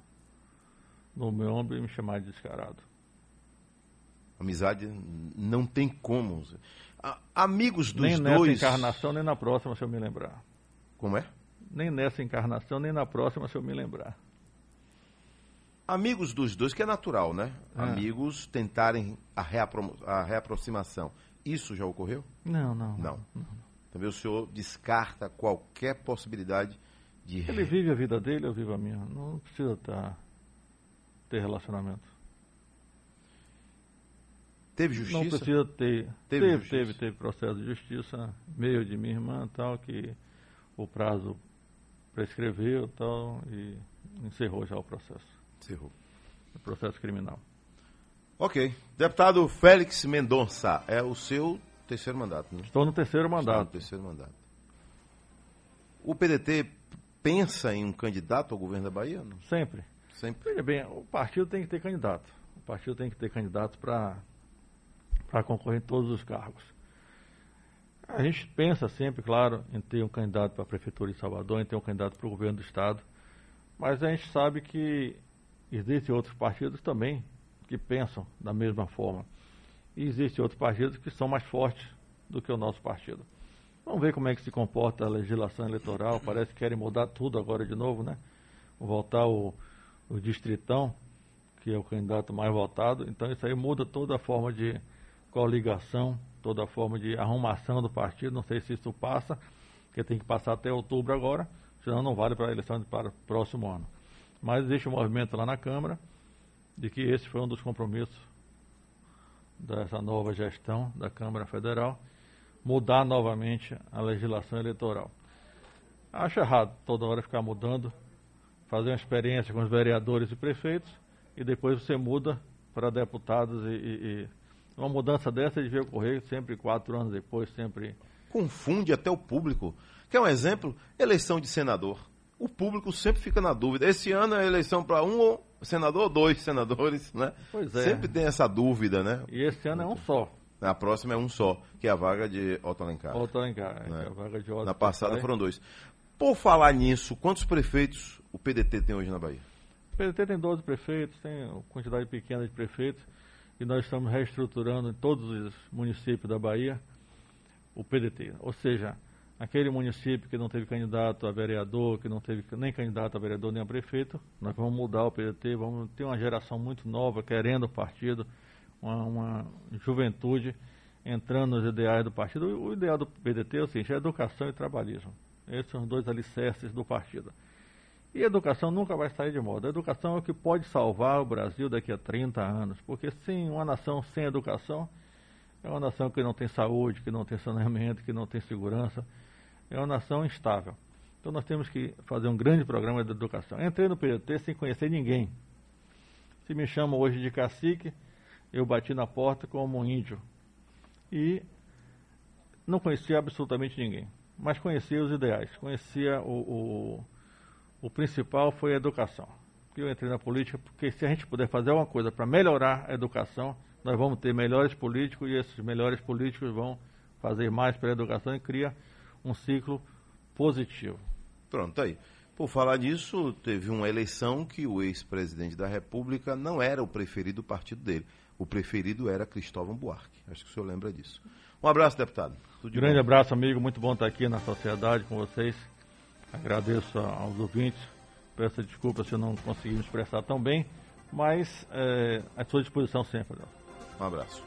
no 1.15 1.32
meu 1.32 1.54
ombro 1.54 1.78
e 1.78 1.82
me 1.82 1.88
chamar 1.88 2.19
de 2.19 2.32
descarado. 2.32 2.82
Amizade 4.39 4.91
não 5.36 5.65
tem 5.65 5.88
como. 5.88 6.43
amigos 7.36 7.93
dos 7.93 8.02
nem 8.02 8.22
dois. 8.22 8.41
Nem 8.41 8.50
nessa 8.50 8.65
encarnação, 8.65 9.13
nem 9.13 9.24
na 9.24 9.36
próxima, 9.36 9.76
se 9.76 9.84
eu 9.84 9.88
me 9.88 10.00
lembrar. 10.00 10.43
Como 10.98 11.15
é? 11.15 11.26
nem 11.74 11.89
nessa 11.89 12.22
encarnação, 12.22 12.80
nem 12.80 12.91
na 12.91 13.06
próxima, 13.06 13.48
se 13.48 13.56
eu 13.56 13.62
me 13.62 13.74
lembrar. 13.74 14.15
Amigos 15.88 16.34
dos 16.34 16.56
dois, 16.56 16.74
que 16.74 16.84
é 16.84 16.86
natural, 16.86 17.34
né? 17.34 17.52
É. 17.76 17.82
Amigos 17.82 18.46
tentarem 18.48 19.17
a, 19.36 19.41
reapro 19.41 19.98
a 20.06 20.24
reaproximação. 20.24 21.12
Isso 21.43 21.76
já 21.76 21.86
ocorreu? 21.86 22.24
Não, 22.46 22.74
não. 22.74 22.98
Não. 22.98 23.26
não. 23.36 23.62
Também 23.94 24.10
o 24.10 24.12
senhor 24.12 24.52
descarta 24.52 25.30
qualquer 25.30 25.94
possibilidade 26.04 26.80
de. 27.24 27.48
Ele 27.48 27.64
vive 27.64 27.92
a 27.92 27.94
vida 27.94 28.20
dele, 28.20 28.48
eu 28.48 28.52
vivo 28.52 28.74
a 28.74 28.78
minha. 28.78 28.98
Não 28.98 29.38
precisa 29.38 29.78
tá, 29.78 30.18
ter 31.30 31.40
relacionamento. 31.40 32.12
Teve 34.76 34.96
justiça? 34.96 35.20
Não 35.20 35.30
precisa 35.30 35.64
ter. 35.64 36.08
Teve, 36.28 36.58
teve, 36.58 36.70
teve, 36.70 36.94
teve, 36.96 37.18
processo 37.18 37.54
de 37.54 37.66
justiça, 37.66 38.34
meio 38.58 38.84
de 38.84 38.98
minha 38.98 39.14
irmã 39.14 39.48
tal, 39.54 39.78
que 39.78 40.16
o 40.76 40.88
prazo 40.88 41.38
prescreveu 42.16 42.88
tal, 42.98 43.44
e 43.52 43.78
encerrou 44.26 44.66
já 44.66 44.76
o 44.76 44.84
processo. 44.84 45.40
Encerrou. 45.62 45.92
O 46.56 46.60
processo 46.60 47.00
criminal. 47.00 47.40
Ok. 48.40 48.74
Deputado 48.98 49.48
Félix 49.48 50.04
Mendonça, 50.06 50.84
é 50.88 51.04
o 51.04 51.14
seu 51.14 51.60
terceiro 51.94 52.18
mandato, 52.18 52.56
né? 52.56 52.62
Estou 52.64 52.86
no 52.86 52.92
terceiro 52.92 53.30
mandato. 53.30 53.50
Estou 53.50 53.66
no 53.66 53.72
terceiro 53.72 54.04
mandato. 54.04 54.34
O 56.04 56.16
PDT 56.16 56.70
pensa 57.22 57.74
em 57.74 57.86
um 57.86 57.94
candidato 57.94 58.54
ao 58.54 58.60
governo 58.60 58.86
da 58.86 58.90
Bahia? 58.90 59.24
Não? 59.24 59.40
Sempre. 59.44 59.84
Sempre. 60.14 60.44
Veja 60.44 60.64
bem, 60.64 60.84
o 60.86 61.04
partido 61.04 61.46
tem 61.46 61.62
que 61.62 61.68
ter 61.68 61.82
candidato. 61.82 62.30
O 62.58 62.62
partido 62.62 62.96
tem 62.96 63.10
que 63.10 63.16
ter 63.16 63.30
candidato 63.30 63.78
para 63.80 64.18
concorrer 65.44 65.80
em 65.80 65.86
todos 65.86 66.10
os 66.10 66.24
cargos. 66.24 66.64
A 68.08 68.22
gente 68.22 68.48
pensa 68.56 68.90
sempre, 68.90 69.22
claro, 69.22 69.64
em 69.72 69.80
ter 69.80 70.04
um 70.04 70.10
candidato 70.10 70.54
para 70.54 70.64
a 70.64 70.68
Prefeitura 70.68 71.12
de 71.12 71.18
Salvador, 71.20 71.62
em 71.62 71.66
ter 71.66 71.76
um 71.76 71.82
candidato 71.82 72.18
para 72.18 72.28
o 72.28 72.30
governo 72.30 72.58
do 72.58 72.64
Estado, 72.64 73.02
mas 73.78 74.04
a 74.04 74.10
gente 74.10 74.28
sabe 74.30 74.62
que 74.62 75.16
existem 75.72 76.14
outros 76.14 76.34
partidos 76.36 76.82
também 76.82 77.24
que 77.68 77.78
pensam 77.78 78.28
da 78.40 78.54
mesma 78.54 78.88
forma. 78.88 79.26
E 79.96 80.04
existem 80.04 80.42
outros 80.42 80.60
partidos 80.60 80.98
que 80.98 81.12
são 81.12 81.28
mais 81.28 81.44
fortes 81.44 81.88
do 82.30 82.42
que 82.42 82.52
o 82.52 82.58
nosso 82.58 82.82
partido. 82.82 83.26
Vamos 83.86 84.02
ver 84.02 84.14
como 84.14 84.28
é 84.28 84.36
que 84.36 84.42
se 84.42 84.52
comporta 84.52 85.06
a 85.06 85.10
legislação 85.10 85.68
eleitoral. 85.68 86.20
Parece 86.20 86.54
que 86.54 86.60
querem 86.60 86.78
mudar 86.78 87.08
tudo 87.08 87.38
agora 87.38 87.66
de 87.66 87.76
novo, 87.76 88.02
né? 88.02 88.18
Voltar 88.80 89.28
o, 89.28 89.54
o 90.10 90.20
distritão, 90.20 90.96
que 91.62 91.74
é 91.74 91.78
o 91.78 91.84
candidato 91.84 92.34
mais 92.34 92.52
votado. 92.52 93.08
Então 93.10 93.32
isso 93.32 93.46
aí 93.46 93.54
muda 93.54 93.86
toda 93.86 94.16
a 94.16 94.20
forma 94.20 94.52
de 94.54 94.80
coligação, 95.32 96.18
toda 96.42 96.64
a 96.64 96.68
forma 96.68 96.98
de 96.98 97.18
arrumação 97.18 97.82
do 97.82 97.90
partido. 97.90 98.34
Não 98.34 98.44
sei 98.44 98.62
se 98.62 98.74
isso 98.74 98.92
passa, 98.94 99.38
porque 99.88 100.04
tem 100.04 100.18
que 100.18 100.26
passar 100.26 100.54
até 100.54 100.72
outubro 100.72 101.14
agora, 101.14 101.48
senão 101.84 102.02
não 102.02 102.16
vale 102.16 102.36
para 102.36 102.48
a 102.48 102.52
eleição 102.52 102.82
para 102.84 103.10
o 103.10 103.12
próximo 103.28 103.70
ano. 103.70 103.86
Mas 104.42 104.66
existe 104.66 104.88
um 104.88 104.94
movimento 104.94 105.36
lá 105.36 105.46
na 105.46 105.58
Câmara 105.58 106.00
de 106.78 106.90
que 106.90 107.02
esse 107.02 107.28
foi 107.30 107.42
um 107.42 107.48
dos 107.48 107.62
compromissos 107.62 108.33
dessa 109.58 110.02
nova 110.02 110.34
gestão 110.34 110.92
da 110.96 111.10
Câmara 111.10 111.46
Federal, 111.46 112.00
mudar 112.63 113.06
novamente 113.06 113.78
a 113.92 114.02
legislação 114.02 114.60
eleitoral. 114.60 115.12
Acho 116.12 116.39
errado 116.39 116.76
toda 116.86 117.06
hora 117.06 117.22
ficar 117.22 117.42
mudando, 117.42 117.92
fazer 118.68 118.89
uma 118.89 118.96
experiência 118.96 119.54
com 119.54 119.62
os 119.62 119.70
vereadores 119.70 120.32
e 120.32 120.36
prefeitos 120.36 120.92
e 121.36 121.44
depois 121.44 121.82
você 121.82 121.98
muda 121.98 122.39
para 122.74 122.89
deputados 122.89 123.66
e, 123.66 123.76
e, 123.76 124.22
e 124.24 124.30
uma 124.76 124.89
mudança 124.89 125.32
dessa 125.32 125.62
devia 125.62 125.82
ocorrer 125.82 126.22
sempre 126.28 126.58
quatro 126.58 127.00
anos 127.00 127.13
depois, 127.13 127.50
sempre. 127.54 127.96
Confunde 128.30 128.92
até 128.92 129.10
o 129.12 129.18
público. 129.18 129.76
Quer 130.10 130.20
um 130.20 130.28
exemplo? 130.28 130.76
Eleição 130.98 131.39
de 131.39 131.48
senador. 131.48 132.00
O 132.39 132.50
público 132.50 132.92
sempre 132.92 133.22
fica 133.22 133.39
na 133.39 133.54
dúvida. 133.54 133.88
Esse 133.88 134.12
ano 134.12 134.36
é 134.36 134.46
eleição 134.46 134.84
para 134.84 135.04
um 135.04 135.38
senador 135.63 136.04
ou 136.04 136.10
dois 136.10 136.41
senadores, 136.41 137.13
né? 137.13 137.34
Pois 137.52 137.73
é. 137.76 137.84
Sempre 137.84 138.08
tem 138.08 138.26
essa 138.26 138.47
dúvida, 138.47 139.04
né? 139.04 139.23
E 139.32 139.43
esse 139.43 139.67
ano 139.67 139.84
é 139.84 139.86
um 139.86 139.95
só. 139.97 140.32
Na 140.62 140.73
próxima 140.73 141.13
é 141.13 141.17
um 141.17 141.28
só, 141.28 141.62
que 141.80 141.88
é 141.88 141.91
a 141.91 141.95
vaga 141.95 142.28
de 142.30 142.60
Otto 142.63 142.84
Alencar. 142.84 143.15
Otto 143.17 143.38
Alencar, 143.38 143.89
Né? 143.89 144.04
é 144.06 144.08
a 144.08 144.10
vaga 144.12 144.41
de 144.41 144.52
Otto 144.52 144.65
Na 144.65 144.73
passada 144.73 145.17
foram 145.19 145.38
dois. 145.38 145.60
Por 146.17 146.36
falar 146.36 146.71
nisso, 146.73 147.15
quantos 147.17 147.43
prefeitos 147.43 148.21
o 148.32 148.39
PDT 148.39 148.82
tem 148.82 148.95
hoje 148.95 149.10
na 149.10 149.19
Bahia? 149.19 149.41
O 149.93 149.97
PDT 149.97 150.26
tem 150.26 150.39
12 150.39 150.63
prefeitos, 150.63 151.17
tem 151.19 151.45
uma 151.45 151.62
quantidade 151.63 152.06
pequena 152.06 152.47
de 152.47 152.54
prefeitos, 152.54 153.04
e 153.60 153.65
nós 153.65 153.84
estamos 153.84 154.12
reestruturando 154.12 154.89
em 154.89 154.93
todos 154.93 155.30
os 155.30 155.54
municípios 155.71 156.30
da 156.30 156.39
Bahia 156.39 156.80
o 157.76 157.84
PDT. 157.84 158.34
Ou 158.39 158.54
seja, 158.54 158.95
aquele 159.39 159.69
município 159.69 160.30
que 160.30 160.38
não 160.38 160.48
teve 160.48 160.65
candidato 160.65 161.28
a 161.28 161.32
vereador, 161.32 162.00
que 162.00 162.08
não 162.08 162.19
teve 162.19 162.43
nem 162.56 162.72
candidato 162.72 163.17
a 163.17 163.19
vereador 163.19 163.52
nem 163.52 163.62
a 163.62 163.65
prefeito, 163.65 164.19
nós 164.39 164.56
vamos 164.56 164.74
mudar 164.74 165.04
o 165.04 165.12
PDT, 165.12 165.56
vamos 165.56 165.89
ter 165.91 166.04
uma 166.04 166.17
geração 166.17 166.58
muito 166.58 166.88
nova 166.88 167.22
querendo 167.24 167.63
o 167.63 167.69
partido, 167.69 168.26
uma, 168.82 169.04
uma 169.04 169.46
juventude 169.84 170.56
entrando 171.06 171.58
nos 171.58 171.65
ideais 171.65 172.04
do 172.04 172.12
partido. 172.12 172.48
O, 172.60 172.74
ideal 172.74 172.98
do 172.98 173.06
PDT 173.06 173.58
é 173.58 173.63
o 173.63 173.67
seguinte, 173.67 173.93
é 173.93 173.98
educação 173.98 174.48
e 174.48 174.54
trabalhismo. 174.54 175.13
Esses 175.48 175.72
são 175.72 175.84
os 175.84 175.89
dois 175.89 176.08
alicerces 176.08 176.72
do 176.72 176.86
partido. 176.86 177.34
E 178.13 178.22
educação 178.22 178.69
nunca 178.69 178.96
vai 178.96 179.10
sair 179.10 179.32
de 179.32 179.39
moda. 179.39 179.67
A 179.67 179.69
educação 179.69 180.15
é 180.15 180.19
o 180.19 180.22
que 180.22 180.32
pode 180.32 180.65
salvar 180.67 181.19
o 181.19 181.26
Brasil 181.26 181.67
daqui 181.67 181.91
a 181.91 181.98
30 181.98 182.41
anos, 182.41 182.80
porque 182.82 183.10
sem 183.26 183.50
uma 183.50 183.65
nação 183.65 184.04
sem 184.13 184.26
educação 184.26 184.88
é 185.63 185.69
uma 185.69 185.80
nação 185.80 186.10
que 186.10 186.21
não 186.21 186.34
tem 186.34 186.47
saúde, 186.47 187.02
que 187.02 187.10
não 187.10 187.23
tem 187.23 187.38
saneamento, 187.38 188.04
que 188.04 188.12
não 188.12 188.28
tem 188.28 188.41
segurança, 188.41 189.06
é 189.69 189.78
uma 189.78 189.88
nação 189.88 190.26
instável. 190.26 190.76
Então 191.19 191.32
nós 191.32 191.45
temos 191.45 191.69
que 191.69 191.93
fazer 192.06 192.28
um 192.28 192.36
grande 192.36 192.65
programa 192.65 193.04
de 193.04 193.12
educação. 193.12 193.62
Entrei 193.65 193.88
no 193.88 193.95
PDT 193.95 194.39
sem 194.39 194.54
conhecer 194.54 194.89
ninguém. 194.89 195.30
Se 196.45 196.54
me 196.54 196.67
chamam 196.67 196.99
hoje 196.99 197.21
de 197.21 197.32
cacique, 197.32 197.93
eu 198.52 198.65
bati 198.65 198.93
na 198.93 199.08
porta 199.08 199.47
como 199.47 199.80
um 199.80 199.86
índio. 199.86 200.21
E 201.12 201.41
não 202.67 202.80
conhecia 202.80 203.17
absolutamente 203.17 203.80
ninguém, 203.80 204.08
mas 204.38 204.60
conhecia 204.60 205.02
os 205.02 205.12
ideais, 205.12 205.56
conhecia 205.58 206.19
o, 206.21 206.97
o 206.99 207.04
o 207.84 207.89
principal 207.89 208.49
foi 208.49 208.73
a 208.73 208.78
educação. 208.78 209.28
Eu 209.76 209.91
entrei 209.91 210.10
na 210.10 210.17
política 210.17 210.58
porque 210.58 210.89
se 210.89 211.06
a 211.06 211.10
gente 211.10 211.28
puder 211.28 211.49
fazer 211.49 211.71
alguma 211.71 211.86
coisa 211.86 212.10
para 212.10 212.26
melhorar 212.26 212.86
a 212.88 212.93
educação, 212.93 213.58
nós 213.84 213.98
vamos 213.98 214.19
ter 214.19 214.34
melhores 214.34 214.74
políticos 214.74 215.30
e 215.30 215.36
esses 215.36 215.58
melhores 215.60 216.00
políticos 216.02 216.54
vão 216.54 216.78
fazer 217.22 217.50
mais 217.50 217.76
pela 217.78 217.93
educação 217.93 218.36
e 218.36 218.39
cria 218.39 218.76
um 219.24 219.34
ciclo 219.34 219.82
positivo. 220.36 221.00
Pronto, 221.50 221.74
tá 221.74 221.84
aí. 221.84 221.98
Por 222.36 222.48
falar 222.48 222.78
nisso, 222.78 223.32
teve 223.43 223.69
uma 223.69 223.88
eleição 223.88 224.43
que 224.46 224.65
o 224.65 224.82
ex-presidente 224.82 225.56
da 225.56 225.67
República 225.67 226.36
não 226.36 226.62
era 226.62 226.82
o 226.82 226.88
preferido 226.88 227.38
do 227.41 227.43
partido 227.43 227.84
dele. 227.84 228.06
O 228.39 228.46
preferido 228.46 229.08
era 229.08 229.26
Cristóvão 229.26 229.76
Buarque. 229.76 230.19
Acho 230.28 230.43
que 230.43 230.50
o 230.50 230.54
senhor 230.54 230.65
lembra 230.65 230.91
disso. 230.91 231.22
Um 231.62 231.67
abraço, 231.67 231.98
deputado. 231.98 232.36
Tudo 232.60 232.72
de 232.72 232.80
Grande 232.80 232.96
bom. 232.96 233.02
abraço, 233.02 233.34
amigo. 233.34 233.62
Muito 233.62 233.80
bom 233.80 233.93
estar 233.93 234.08
aqui 234.08 234.28
na 234.28 234.39
sociedade 234.39 235.04
com 235.04 235.15
vocês. 235.15 235.56
Agradeço 236.34 236.98
aos 236.98 237.39
ouvintes. 237.39 237.82
Peço 238.36 238.63
desculpa 238.63 239.04
se 239.04 239.13
eu 239.13 239.19
não 239.19 239.36
consegui 239.36 239.76
me 239.76 239.82
expressar 239.82 240.24
tão 240.24 240.41
bem, 240.41 240.65
mas 241.12 241.67
é, 241.72 242.24
à 242.36 242.43
sua 242.43 242.62
disposição 242.62 243.04
sempre. 243.04 243.38
Um 244.04 244.08
abraço. 244.08 244.42